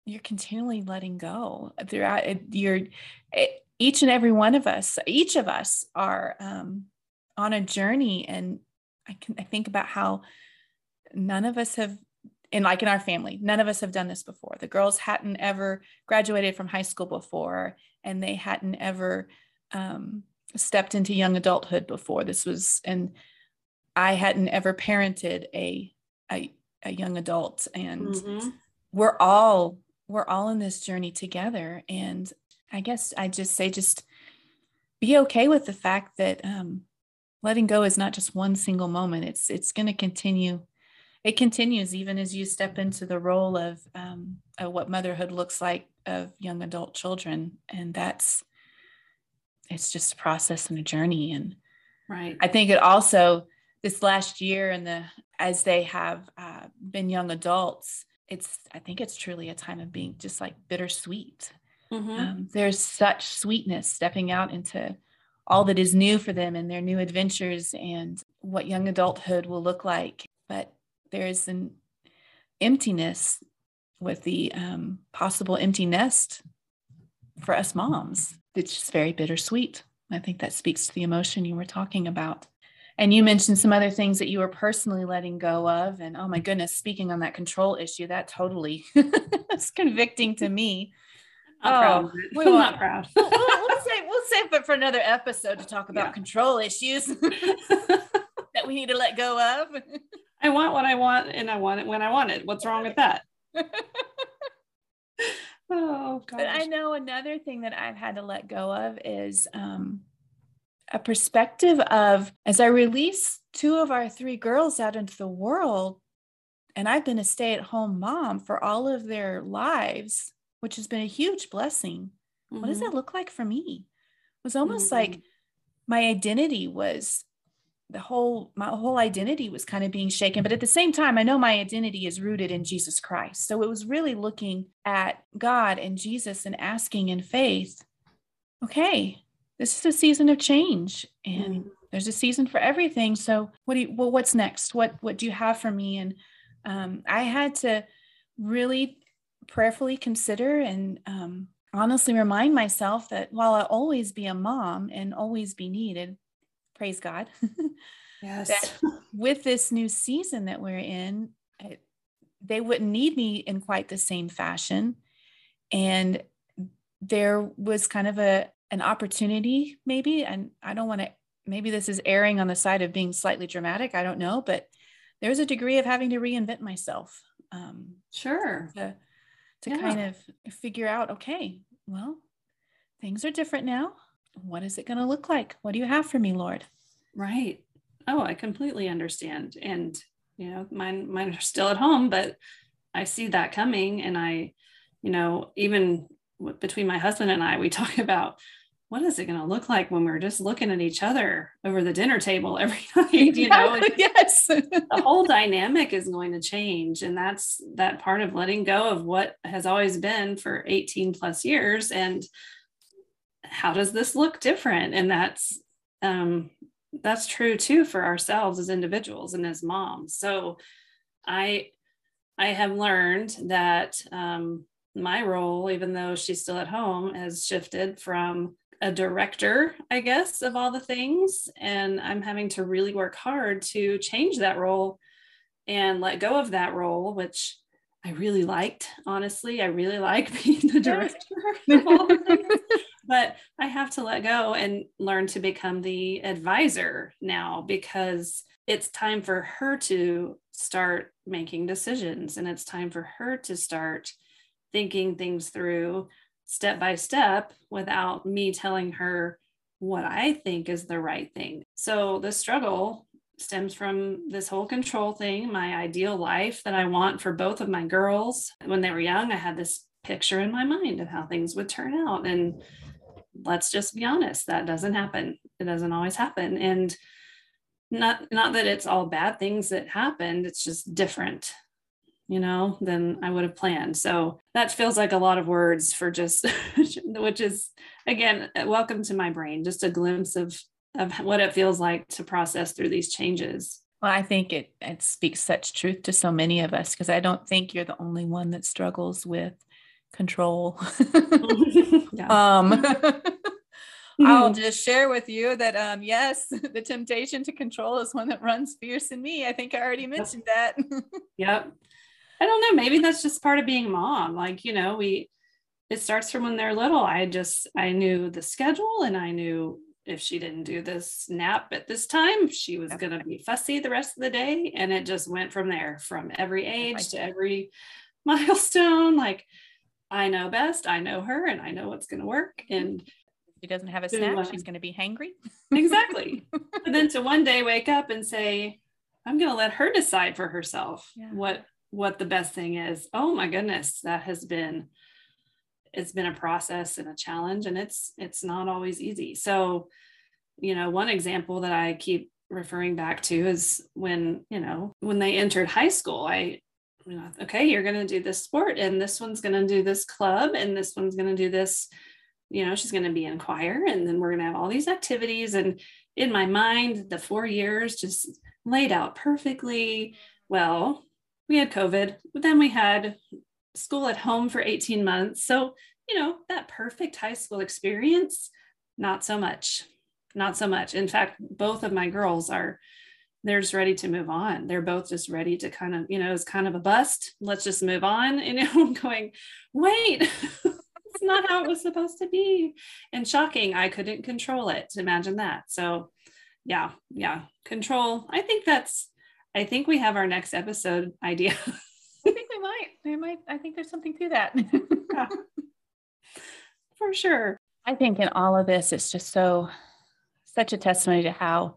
you're 0.07 0.21
continually 0.21 0.83
letting 0.83 1.19
go. 1.19 1.73
Throughout 1.87 2.55
you're 2.55 2.81
each 3.79 4.03
and 4.03 4.11
every 4.11 4.33
one 4.33 4.55
of 4.55 4.67
us 4.67 4.99
each 5.07 5.37
of 5.37 5.49
us 5.49 5.85
are 5.95 6.37
um, 6.41 6.87
on 7.37 7.53
a 7.53 7.61
journey. 7.61 8.29
And 8.29 8.61
i 9.09 9.17
can 9.19 9.35
i 9.39 9.43
think 9.43 9.67
about 9.67 9.87
how 9.87 10.23
none 11.15 11.45
of 11.45 11.57
us 11.57 11.77
have 11.77 11.97
and 12.53 12.65
like 12.65 12.83
in 12.83 12.89
our 12.89 13.01
family 13.01 13.39
none 13.41 13.61
of 13.61 13.69
us 13.69 13.81
have 13.81 13.93
done 13.93 14.09
this 14.09 14.23
before. 14.23 14.57
The 14.59 14.67
girls 14.67 14.99
hadn't 14.99 15.39
ever 15.39 15.83
graduated 16.07 16.55
from 16.57 16.69
high 16.69 16.83
school 16.83 17.07
before 17.07 17.77
and 18.05 18.23
they 18.23 18.35
hadn't 18.35 18.77
ever 18.77 19.29
um, 19.73 20.23
stepped 20.57 20.95
into 20.95 21.15
young 21.15 21.37
adulthood 21.37 21.87
before 21.87 22.25
this 22.25 22.45
was 22.45 22.81
and 22.85 23.13
i 23.95 24.15
hadn't 24.15 24.49
ever 24.49 24.75
parented 24.75 25.45
a 25.55 25.93
a, 26.33 26.53
a 26.85 26.91
young 26.91 27.17
adult 27.17 27.69
and 27.75 28.09
mm-hmm. 28.09 28.49
we're 28.93 29.17
all 29.19 29.79
we're 30.11 30.27
all 30.27 30.49
in 30.49 30.59
this 30.59 30.81
journey 30.81 31.13
together. 31.13 31.83
And 31.89 32.31
I 32.73 32.81
guess 32.81 33.15
I 33.17 33.29
just 33.29 33.55
say, 33.55 33.71
just 33.71 34.05
be 35.01 35.17
okay 35.19 35.49
with 35.49 35.67
the 35.67 35.73
fact 35.73 36.19
that 36.19 36.45
um, 36.45 36.83
letting 37.43 37.67
go 37.67 37.85
is 37.85 37.97
not 37.97 38.13
just 38.13 38.35
one 38.35 38.57
single 38.57 38.89
moment. 38.89 39.25
It's 39.25 39.49
it's 39.49 39.73
going 39.73 39.87
to 39.87 39.93
continue. 39.93 40.61
It 41.23 41.37
continues 41.37 41.95
even 41.95 42.19
as 42.19 42.35
you 42.35 42.45
step 42.45 42.79
into 42.79 43.07
the 43.07 43.19
role 43.19 43.57
of, 43.57 43.81
um, 43.95 44.39
of 44.59 44.73
what 44.73 44.91
motherhood 44.91 45.31
looks 45.31 45.61
like 45.61 45.87
of 46.07 46.33
young 46.39 46.63
adult 46.63 46.95
children, 46.95 47.59
and 47.69 47.95
that's 47.95 48.43
it's 49.71 49.91
just 49.91 50.13
a 50.13 50.17
process 50.17 50.69
and 50.69 50.79
a 50.79 50.83
journey. 50.83 51.33
And 51.33 51.57
right, 52.09 52.37
I 52.41 52.49
think 52.49 52.71
it 52.71 52.83
also 52.83 53.47
this 53.83 54.03
last 54.03 54.41
year 54.41 54.71
and 54.71 54.87
the 54.87 55.05
as 55.39 55.63
they 55.63 55.85
have 55.85 56.29
uh, 56.37 56.67
been 56.91 57.09
young 57.09 57.31
adults 57.31 58.05
it's 58.31 58.59
i 58.73 58.79
think 58.79 59.01
it's 59.01 59.17
truly 59.17 59.49
a 59.49 59.55
time 59.55 59.81
of 59.81 59.93
being 59.93 60.15
just 60.19 60.41
like 60.41 60.55
bittersweet 60.69 61.53
mm-hmm. 61.93 62.11
um, 62.11 62.49
there's 62.53 62.79
such 62.79 63.27
sweetness 63.27 63.91
stepping 63.91 64.31
out 64.31 64.53
into 64.53 64.97
all 65.47 65.65
that 65.65 65.79
is 65.79 65.95
new 65.95 66.19
for 66.19 66.33
them 66.33 66.55
and 66.55 66.71
their 66.71 66.81
new 66.81 66.99
adventures 66.99 67.75
and 67.75 68.23
what 68.41 68.69
young 68.69 68.89
adulthood 68.89 69.47
will 69.47 69.63
look 69.63 69.85
like 69.85 70.25
but 70.49 70.73
there's 71.11 71.49
an 71.49 71.73
emptiness 72.61 73.43
with 73.99 74.23
the 74.23 74.53
um, 74.55 75.01
possible 75.13 75.57
empty 75.57 75.85
nest 75.85 76.43
for 77.41 77.57
us 77.57 77.75
moms. 77.75 78.35
It's 78.55 78.75
just 78.75 78.93
very 78.93 79.13
bittersweet. 79.13 79.83
I 80.11 80.19
think 80.19 80.41
that 80.41 80.53
speaks 80.53 80.87
to 80.87 80.95
the 80.95 81.03
emotion 81.03 81.45
you 81.45 81.55
were 81.55 81.65
talking 81.65 82.09
about. 82.09 82.47
And 82.99 83.15
you 83.15 83.23
mentioned 83.23 83.59
some 83.59 83.73
other 83.73 83.91
things 83.91 84.19
that 84.19 84.29
you 84.29 84.41
were 84.41 84.49
personally 84.49 85.05
letting 85.05 85.39
go 85.39 85.69
of. 85.69 86.01
And 86.01 86.17
oh 86.17 86.29
my 86.29 86.39
goodness 86.39 86.77
speaking 86.77 87.11
on 87.11 87.21
that 87.21 87.35
control 87.35 87.77
issue 87.77 88.07
that 88.09 88.29
totally 88.29 88.85
is 89.53 89.71
convicting 89.71 90.35
to 90.37 90.49
me. 90.49 90.93
Oh 91.63 92.11
we 92.35 92.45
are 92.47 92.51
not 92.51 92.77
proud. 92.77 93.09
We'll, 93.15 93.31
we'll, 93.31 93.39
we'll, 93.39 93.81
save, 93.81 94.03
we'll 94.09 94.25
save 94.27 94.53
it 94.53 94.67
for 94.67 94.75
another 94.75 95.01
episode 95.03 95.59
to 95.61 95.67
talk 95.67 95.89
about 95.89 96.09
yeah. 96.09 96.13
control 96.13 96.59
issues 96.59 97.07
that 97.07 98.67
we 98.67 98.75
need 98.75 98.89
to 98.89 98.97
let 98.97 99.17
go 99.17 99.63
of. 99.63 99.83
I 100.43 100.49
want 100.49 100.73
what 100.73 100.87
i 100.87 100.95
want 100.95 101.29
and 101.35 101.51
i 101.51 101.59
want 101.59 101.81
it 101.81 101.87
when 101.87 102.03
i 102.03 102.11
want 102.11 102.31
it. 102.31 102.45
What's 102.47 102.65
wrong 102.67 102.83
with 102.85 102.97
that 102.97 103.23
oh 105.71 106.23
gosh. 106.27 106.39
but 106.39 106.47
i 106.47 106.67
know 106.67 106.95
another 106.95 107.39
thing 107.39 107.63
that 107.63 107.77
i've 107.79 107.97
had 107.97 108.17
to 108.17 108.23
let 108.23 108.49
go 108.49 108.73
of 108.73 108.99
is 109.05 109.47
um, 109.55 110.01
a 110.91 110.99
perspective 110.99 111.79
of 111.81 112.33
as 112.45 112.61
I 112.61 112.67
release 112.67 113.39
two 113.53 113.77
of 113.77 113.91
our 113.91 114.09
three 114.09 114.37
girls 114.37 114.81
out 114.81 114.97
into 114.97 115.17
the 115.17 115.29
world, 115.29 116.01
and 116.75 116.89
I've 116.89 117.05
been 117.05 117.19
a 117.19 117.25
stay 117.25 117.55
at 117.55 117.61
home 117.61 118.01
mom 118.01 118.41
for 118.41 118.63
all 118.63 118.89
of 118.89 119.07
their 119.07 119.43
lives, 119.43 120.33
which 120.61 120.77
has 120.77 120.89
been 120.89 121.03
a 121.03 121.07
huge 121.07 121.51
blessing. 121.51 122.11
Mm-hmm. 122.53 122.61
What 122.61 122.69
does 122.69 122.81
that 122.81 122.87
mm-hmm. 122.87 122.97
look 122.97 123.15
like 123.15 123.31
for 123.31 123.45
me? 123.45 123.85
It 123.87 124.45
was 124.45 124.57
almost 124.57 124.87
mm-hmm. 124.87 125.13
like 125.13 125.23
my 125.87 126.07
identity 126.07 126.67
was 126.67 127.25
the 127.91 128.01
whole 128.01 128.53
my 128.55 128.67
whole 128.67 128.99
identity 128.99 129.49
was 129.49 129.65
kind 129.65 129.85
of 129.85 129.91
being 129.91 130.09
shaken 130.09 130.43
but 130.43 130.53
at 130.53 130.61
the 130.61 130.67
same 130.67 130.93
time 130.93 131.19
i 131.19 131.23
know 131.23 131.39
my 131.39 131.59
identity 131.59 132.07
is 132.07 132.21
rooted 132.21 132.51
in 132.51 132.65
jesus 132.65 133.01
christ. 133.01 133.47
So 133.47 133.63
it 133.63 133.69
was 133.69 133.87
really 133.87 134.15
looking 134.15 134.67
at 134.85 135.23
god 135.37 135.79
and 135.79 135.99
jesus 135.99 136.47
and 136.47 136.61
asking 136.61 137.09
in 137.09 137.23
faith 137.23 137.83
okay 138.65 139.19
this 139.59 139.79
is 139.79 139.95
a 139.95 139.97
season 139.97 140.29
of 140.31 140.39
change 140.39 141.07
and 141.27 141.65
mm. 141.65 141.71
there's 141.91 142.09
a 142.09 142.13
season 142.13 142.47
for 142.47 142.57
everything. 142.59 143.15
So 143.15 143.51
what 143.67 143.75
do 143.75 143.81
you 143.81 143.95
well 143.95 144.11
what's 144.11 144.35
next? 144.35 144.75
What 144.75 144.95
what 145.03 145.19
do 145.19 145.27
you 145.27 145.33
have 145.33 145.59
for 145.59 145.71
me? 145.71 145.99
And 145.99 146.15
um, 146.65 147.03
i 147.07 147.23
had 147.23 147.55
to 147.57 147.85
really 148.39 148.99
prayerfully 149.49 149.97
consider 149.97 150.61
and 150.61 151.01
um, 151.07 151.49
honestly 151.73 152.15
remind 152.15 152.55
myself 152.55 153.09
that 153.09 153.33
while 153.33 153.55
i'll 153.55 153.67
always 153.67 154.13
be 154.13 154.27
a 154.27 154.35
mom 154.35 154.91
and 154.93 155.15
always 155.15 155.55
be 155.55 155.69
needed 155.69 156.17
praise 156.81 156.99
god. 156.99 157.29
Yes. 158.23 158.49
that 158.49 158.73
with 159.15 159.45
this 159.45 159.73
new 159.73 159.89
season 159.89 160.45
that 160.45 160.61
we're 160.61 160.79
in 160.79 161.31
it, 161.59 161.81
they 162.45 162.61
wouldn't 162.61 162.91
need 162.91 163.17
me 163.17 163.37
in 163.37 163.63
quite 163.63 163.89
the 163.89 163.97
same 163.97 164.29
fashion. 164.29 164.97
And 165.73 166.23
there 167.01 167.41
was 167.41 167.87
kind 167.87 168.07
of 168.07 168.19
a 168.19 168.51
an 168.71 168.83
opportunity 168.83 169.79
maybe 169.85 170.23
and 170.25 170.51
i 170.63 170.75
don't 170.75 170.87
want 170.87 171.01
to 171.01 171.11
maybe 171.47 171.71
this 171.71 171.89
is 171.89 172.01
erring 172.05 172.39
on 172.39 172.47
the 172.47 172.55
side 172.55 172.83
of 172.83 172.93
being 172.93 173.13
slightly 173.13 173.47
dramatic 173.47 173.95
i 173.95 174.03
don't 174.03 174.19
know 174.19 174.43
but 174.45 174.69
there's 175.21 175.39
a 175.39 175.47
degree 175.47 175.79
of 175.79 175.87
having 175.87 176.11
to 176.11 176.21
reinvent 176.21 176.61
myself 176.61 177.23
um, 177.53 177.97
sure. 178.13 178.71
to, 178.77 178.95
to 179.63 179.71
yeah. 179.71 179.79
kind 179.79 180.01
of 180.01 180.55
figure 180.55 180.87
out 180.87 181.11
okay 181.11 181.63
well 181.89 182.17
things 183.01 183.25
are 183.25 183.31
different 183.31 183.65
now 183.65 183.95
what 184.35 184.63
is 184.63 184.79
it 184.79 184.87
going 184.87 184.99
to 184.99 185.07
look 185.07 185.29
like? 185.29 185.57
What 185.63 185.73
do 185.73 185.79
you 185.79 185.87
have 185.87 186.07
for 186.07 186.19
me 186.19 186.33
lord? 186.33 186.65
Right. 187.15 187.63
Oh 188.09 188.21
i 188.21 188.35
completely 188.35 188.89
understand. 188.89 189.57
And 189.61 189.97
you 190.37 190.51
know 190.51 190.67
mine 190.71 191.11
mine 191.11 191.35
are 191.35 191.41
still 191.41 191.69
at 191.69 191.77
home 191.77 192.09
but 192.09 192.37
i 192.95 193.05
see 193.05 193.29
that 193.29 193.53
coming. 193.53 194.03
And 194.03 194.17
i 194.17 194.53
you 195.03 195.11
know 195.11 195.53
even 195.57 196.07
between 196.61 196.87
my 196.87 196.99
husband 196.99 197.31
and 197.31 197.43
i 197.43 197.59
we 197.59 197.69
talk 197.81 197.99
about 197.99 198.39
what 198.91 199.03
is 199.03 199.21
it 199.21 199.27
going 199.27 199.39
to 199.39 199.47
look 199.47 199.69
like 199.69 199.89
when 199.89 200.05
we're 200.05 200.19
just 200.19 200.41
looking 200.41 200.73
at 200.73 200.81
each 200.81 201.01
other 201.05 201.53
over 201.65 201.83
the 201.83 201.93
dinner 201.93 202.19
table 202.19 202.59
every 202.59 202.81
night 202.97 203.13
you 203.13 203.49
know? 203.49 203.81
Yes. 203.97 204.49
The 204.49 204.89
whole 205.05 205.25
dynamic 205.25 205.93
is 205.93 206.09
going 206.09 206.33
to 206.33 206.41
change. 206.41 207.03
And 207.03 207.17
that's 207.17 207.63
that 207.77 208.01
part 208.01 208.21
of 208.21 208.35
letting 208.35 208.65
go 208.65 208.91
of 208.91 209.05
what 209.05 209.37
has 209.45 209.65
always 209.65 209.97
been 209.97 210.37
for 210.37 210.65
18 210.67 211.13
plus 211.13 211.45
years. 211.45 211.93
And 211.93 212.25
how 213.51 213.73
does 213.73 213.93
this 213.93 214.15
look 214.15 214.41
different 214.41 214.95
and 214.95 215.11
that's 215.11 215.61
um, 216.03 216.51
that's 217.03 217.27
true 217.27 217.57
too 217.57 217.85
for 217.85 218.05
ourselves 218.05 218.59
as 218.59 218.69
individuals 218.69 219.35
and 219.35 219.47
as 219.47 219.63
moms. 219.63 220.17
So 220.17 220.59
I 221.27 221.69
I 222.39 222.49
have 222.49 222.73
learned 222.73 223.37
that 223.47 224.01
um, 224.13 224.65
my 224.95 225.23
role, 225.23 225.71
even 225.71 225.93
though 225.93 226.15
she's 226.17 226.41
still 226.41 226.59
at 226.59 226.69
home, 226.69 227.15
has 227.15 227.45
shifted 227.45 228.01
from 228.01 228.57
a 228.81 228.91
director, 228.91 229.75
I 229.91 230.01
guess, 230.01 230.41
of 230.41 230.57
all 230.57 230.71
the 230.71 230.81
things. 230.81 231.51
And 231.59 232.01
I'm 232.01 232.23
having 232.23 232.49
to 232.51 232.65
really 232.65 232.95
work 232.95 233.15
hard 233.15 233.61
to 233.63 233.99
change 233.99 234.39
that 234.39 234.57
role 234.57 234.99
and 235.69 236.01
let 236.01 236.19
go 236.19 236.41
of 236.41 236.53
that 236.53 236.73
role, 236.73 237.13
which 237.13 237.59
I 238.05 238.13
really 238.13 238.45
liked. 238.45 238.89
Honestly, 239.07 239.61
I 239.61 239.67
really 239.67 239.99
like 239.99 240.43
being 240.43 240.61
the 240.73 240.81
director 240.81 241.37
of 241.69 241.87
all 241.87 242.07
the 242.07 242.17
things. 242.27 242.47
but 243.11 243.35
I 243.59 243.67
have 243.67 243.91
to 243.91 244.05
let 244.05 244.23
go 244.23 244.55
and 244.55 244.85
learn 245.01 245.27
to 245.29 245.41
become 245.41 245.83
the 245.83 246.25
advisor 246.25 247.13
now 247.21 247.61
because 247.67 248.45
it's 248.69 248.89
time 248.89 249.21
for 249.21 249.43
her 249.59 249.77
to 249.79 250.39
start 250.53 251.13
making 251.27 251.67
decisions 251.67 252.37
and 252.37 252.47
it's 252.47 252.65
time 252.65 252.89
for 252.89 253.03
her 253.19 253.37
to 253.39 253.57
start 253.57 254.13
thinking 254.73 255.17
things 255.17 255.51
through 255.51 256.09
step 256.45 256.79
by 256.79 256.95
step 256.95 257.53
without 257.69 258.25
me 258.25 258.53
telling 258.53 258.93
her 258.93 259.41
what 259.81 260.05
I 260.05 260.35
think 260.35 260.69
is 260.69 260.87
the 260.87 261.01
right 261.01 261.35
thing. 261.35 261.65
So 261.75 262.21
the 262.21 262.31
struggle 262.31 263.07
stems 263.39 263.75
from 263.75 264.31
this 264.31 264.47
whole 264.47 264.67
control 264.67 265.15
thing, 265.15 265.51
my 265.51 265.75
ideal 265.75 266.17
life 266.17 266.63
that 266.63 266.75
I 266.75 266.85
want 266.85 267.21
for 267.21 267.33
both 267.33 267.61
of 267.61 267.69
my 267.69 267.87
girls. 267.87 268.53
When 268.65 268.83
they 268.83 268.91
were 268.93 269.01
young, 269.01 269.33
I 269.33 269.37
had 269.37 269.57
this 269.57 269.85
picture 270.05 270.41
in 270.41 270.53
my 270.53 270.65
mind 270.65 271.01
of 271.01 271.09
how 271.09 271.27
things 271.27 271.57
would 271.57 271.69
turn 271.69 271.95
out. 271.95 272.27
And 272.27 272.63
let's 273.35 273.71
just 273.71 273.95
be 273.95 274.05
honest, 274.05 274.47
that 274.47 274.67
doesn't 274.67 274.95
happen. 274.95 275.39
It 275.59 275.65
doesn't 275.65 275.93
always 275.93 276.17
happen. 276.17 276.59
And 276.59 276.95
not 277.91 278.31
not 278.31 278.53
that 278.53 278.67
it's 278.67 278.87
all 278.87 279.07
bad 279.07 279.39
things 279.39 279.71
that 279.71 279.89
happened, 279.89 280.47
it's 280.47 280.63
just 280.63 280.95
different 280.95 281.53
you 282.31 282.39
know, 282.39 282.79
than 282.81 283.19
I 283.25 283.31
would 283.31 283.43
have 283.43 283.57
planned. 283.57 283.97
So 283.97 284.39
that 284.55 284.71
feels 284.71 284.97
like 284.97 285.11
a 285.11 285.19
lot 285.19 285.39
of 285.39 285.49
words 285.49 285.93
for 285.93 286.13
just, 286.13 286.47
which 287.05 287.41
is 287.41 287.71
again, 288.07 288.49
welcome 288.67 289.03
to 289.03 289.15
my 289.15 289.31
brain, 289.31 289.65
just 289.65 289.83
a 289.83 289.91
glimpse 289.91 290.37
of 290.37 290.57
of 290.97 291.13
what 291.21 291.41
it 291.41 291.53
feels 291.53 291.81
like 291.81 292.07
to 292.09 292.25
process 292.25 292.73
through 292.73 292.89
these 292.89 293.13
changes. 293.13 293.81
Well, 294.01 294.13
I 294.13 294.23
think 294.23 294.53
it 294.53 294.73
it 294.81 295.03
speaks 295.03 295.41
such 295.41 295.75
truth 295.75 296.03
to 296.05 296.13
so 296.13 296.31
many 296.31 296.61
of 296.61 296.73
us 296.73 296.95
because 296.95 297.09
I 297.09 297.19
don't 297.19 297.47
think 297.49 297.75
you're 297.75 297.85
the 297.85 298.01
only 298.01 298.25
one 298.25 298.51
that 298.51 298.65
struggles 298.65 299.27
with 299.27 299.55
control. 300.13 300.79
um, 302.29 302.85
I'll 304.27 304.53
just 304.53 304.85
share 304.85 305.09
with 305.09 305.29
you 305.29 305.57
that 305.57 305.77
um, 305.77 306.03
yes, 306.03 306.47
the 306.51 306.83
temptation 306.83 307.43
to 307.45 307.53
control 307.53 307.99
is 307.99 308.15
one 308.15 308.29
that 308.29 308.43
runs 308.43 308.77
fierce 308.81 309.09
in 309.09 309.23
me. 309.23 309.47
I 309.47 309.53
think 309.53 309.75
I 309.75 309.81
already 309.81 310.07
mentioned 310.07 310.43
yep. 310.47 310.77
that. 310.77 311.03
yep. 311.37 311.73
I 312.41 312.47
don't 312.47 312.61
know. 312.61 312.83
Maybe 312.83 312.99
that's 312.99 313.23
just 313.23 313.43
part 313.43 313.59
of 313.59 313.67
being 313.67 313.91
mom. 313.91 314.35
Like, 314.35 314.65
you 314.65 314.73
know, 314.73 314.97
we, 314.97 315.31
it 315.91 316.01
starts 316.01 316.31
from 316.31 316.45
when 316.45 316.57
they're 316.57 316.75
little. 316.75 317.03
I 317.03 317.27
just, 317.27 317.69
I 317.77 317.93
knew 317.93 318.31
the 318.31 318.43
schedule 318.43 319.03
and 319.05 319.17
I 319.17 319.31
knew 319.31 319.81
if 320.07 320.21
she 320.21 320.39
didn't 320.39 320.65
do 320.65 320.81
this 320.81 321.27
nap 321.29 321.69
at 321.73 321.87
this 321.87 322.07
time, 322.07 322.49
she 322.49 322.79
was 322.79 322.93
going 322.95 323.17
to 323.19 323.25
be 323.25 323.43
fussy 323.45 323.81
the 323.81 323.91
rest 323.91 324.17
of 324.17 324.23
the 324.23 324.31
day. 324.31 324.73
And 324.75 324.93
it 324.93 325.05
just 325.05 325.31
went 325.31 325.53
from 325.53 325.69
there, 325.69 325.99
from 326.01 326.31
every 326.35 326.67
age 326.67 327.11
to 327.11 327.21
every 327.21 327.71
milestone. 328.25 329.17
Like, 329.17 329.45
I 330.11 330.29
know 330.29 330.49
best, 330.49 330.89
I 330.89 331.01
know 331.01 331.23
her, 331.23 331.47
and 331.47 331.61
I 331.61 331.71
know 331.71 331.89
what's 331.89 332.07
going 332.07 332.21
to 332.21 332.27
work. 332.27 332.63
Mm-hmm. 332.71 332.75
And 332.75 333.11
she 333.61 333.67
doesn't 333.67 333.89
have 333.89 334.05
a 334.05 334.09
snack, 334.09 334.37
uh, 334.37 334.45
she's 334.45 334.63
going 334.63 334.75
to 334.75 334.81
be 334.81 334.93
hangry. 334.93 335.31
exactly. 335.73 336.47
and 336.87 336.95
then 336.95 337.09
to 337.11 337.21
one 337.21 337.45
day 337.45 337.63
wake 337.63 337.89
up 337.89 338.11
and 338.11 338.27
say, 338.27 338.81
I'm 339.27 339.39
going 339.39 339.51
to 339.51 339.57
let 339.57 339.75
her 339.75 339.93
decide 339.93 340.37
for 340.37 340.49
herself 340.49 341.11
yeah. 341.17 341.31
what 341.33 341.65
what 341.91 342.19
the 342.19 342.25
best 342.25 342.55
thing 342.55 342.77
is. 342.77 343.09
Oh 343.13 343.35
my 343.35 343.49
goodness, 343.49 344.01
that 344.03 344.23
has 344.23 344.45
been 344.45 344.87
it's 345.93 346.13
been 346.13 346.27
a 346.27 346.35
process 346.35 346.99
and 346.99 347.09
a 347.09 347.17
challenge 347.17 347.67
and 347.67 347.77
it's 347.77 348.13
it's 348.17 348.45
not 348.45 348.69
always 348.69 349.01
easy. 349.01 349.35
So, 349.35 349.89
you 350.59 350.75
know, 350.75 350.91
one 350.91 351.09
example 351.09 351.61
that 351.61 351.73
I 351.73 351.95
keep 351.95 352.31
referring 352.49 352.97
back 352.97 353.23
to 353.23 353.35
is 353.35 353.87
when, 353.95 354.45
you 354.51 354.61
know, 354.61 354.95
when 355.01 355.19
they 355.19 355.37
entered 355.37 355.69
high 355.69 355.89
school, 355.89 356.27
I 356.27 356.61
okay, 357.43 357.67
you're 357.67 357.83
going 357.83 357.95
to 357.95 358.07
do 358.07 358.23
this 358.23 358.43
sport 358.43 358.79
and 358.79 359.01
this 359.01 359.21
one's 359.21 359.41
going 359.41 359.55
to 359.55 359.67
do 359.67 359.83
this 359.83 360.05
club 360.05 360.53
and 360.55 360.77
this 360.77 360.95
one's 360.97 361.17
going 361.17 361.29
to 361.29 361.43
do 361.43 361.51
this 361.51 361.89
you 362.53 362.67
know 362.67 362.75
she's 362.75 362.91
going 362.91 363.05
to 363.05 363.13
be 363.13 363.25
in 363.25 363.39
choir 363.39 363.85
and 363.87 364.07
then 364.07 364.19
we're 364.19 364.31
going 364.31 364.41
to 364.41 364.45
have 364.45 364.57
all 364.57 364.69
these 364.69 364.89
activities 364.89 365.55
and 365.55 365.81
in 366.17 366.33
my 366.33 366.47
mind 366.47 367.09
the 367.09 367.19
4 367.19 367.47
years 367.47 367.95
just 367.95 368.41
laid 368.65 368.91
out 368.91 369.15
perfectly 369.15 370.17
well 370.49 371.05
we 371.51 371.59
had 371.59 371.73
COVID, 371.73 372.15
but 372.33 372.43
then 372.43 372.61
we 372.61 372.69
had 372.69 373.17
school 373.75 374.07
at 374.07 374.19
home 374.19 374.49
for 374.49 374.63
18 374.63 375.05
months. 375.05 375.45
So, 375.45 375.75
you 376.09 376.15
know, 376.15 376.37
that 376.49 376.69
perfect 376.69 377.17
high 377.17 377.33
school 377.35 377.59
experience, 377.59 378.51
not 378.97 379.25
so 379.25 379.37
much. 379.37 379.83
Not 380.33 380.57
so 380.57 380.69
much. 380.69 380.95
In 380.95 381.09
fact, 381.09 381.39
both 381.41 381.83
of 381.83 381.93
my 381.93 382.09
girls 382.09 382.51
are 382.51 382.79
they're 383.43 383.61
just 383.61 383.75
ready 383.75 383.95
to 383.95 384.09
move 384.09 384.29
on. 384.29 384.67
They're 384.67 384.83
both 384.83 385.09
just 385.09 385.29
ready 385.29 385.57
to 385.59 385.71
kind 385.71 385.95
of, 385.95 386.07
you 386.09 386.19
know, 386.19 386.33
it's 386.33 386.45
kind 386.45 386.69
of 386.69 386.75
a 386.75 386.81
bust. 386.81 387.35
Let's 387.41 387.65
just 387.65 387.83
move 387.83 388.05
on. 388.05 388.39
And 388.39 388.59
you 388.59 388.65
know, 388.65 388.71
I'm 388.75 388.93
going, 388.95 389.33
wait, 389.73 390.23
it's 390.65 391.23
not 391.23 391.49
how 391.49 391.65
it 391.65 391.69
was 391.69 391.83
supposed 391.83 392.19
to 392.19 392.29
be. 392.29 392.75
And 393.13 393.27
shocking, 393.27 393.75
I 393.75 393.89
couldn't 393.89 394.25
control 394.25 394.69
it. 394.69 394.93
Imagine 394.97 395.37
that. 395.37 395.65
So 395.69 396.11
yeah, 396.65 396.91
yeah. 397.11 397.43
Control. 397.65 398.27
I 398.31 398.43
think 398.43 398.65
that's 398.65 399.09
I 399.55 399.65
think 399.65 399.87
we 399.87 399.99
have 399.99 400.17
our 400.17 400.27
next 400.27 400.55
episode 400.55 401.13
idea. 401.25 401.53
I 402.27 402.31
think 402.31 402.49
we 402.51 402.59
might. 402.61 402.89
We 403.05 403.17
might. 403.17 403.39
I 403.49 403.59
think 403.59 403.75
there's 403.75 403.91
something 403.91 404.17
to 404.19 404.29
that. 404.29 404.53
yeah. 405.13 405.27
For 406.99 407.13
sure. 407.13 407.57
I 407.87 407.95
think 407.95 408.19
in 408.19 408.29
all 408.29 408.57
of 408.57 408.67
this, 408.67 408.93
it's 408.93 409.11
just 409.11 409.33
so, 409.33 409.69
such 410.45 410.73
a 410.73 410.77
testimony 410.77 411.23
to 411.23 411.33
how 411.33 411.77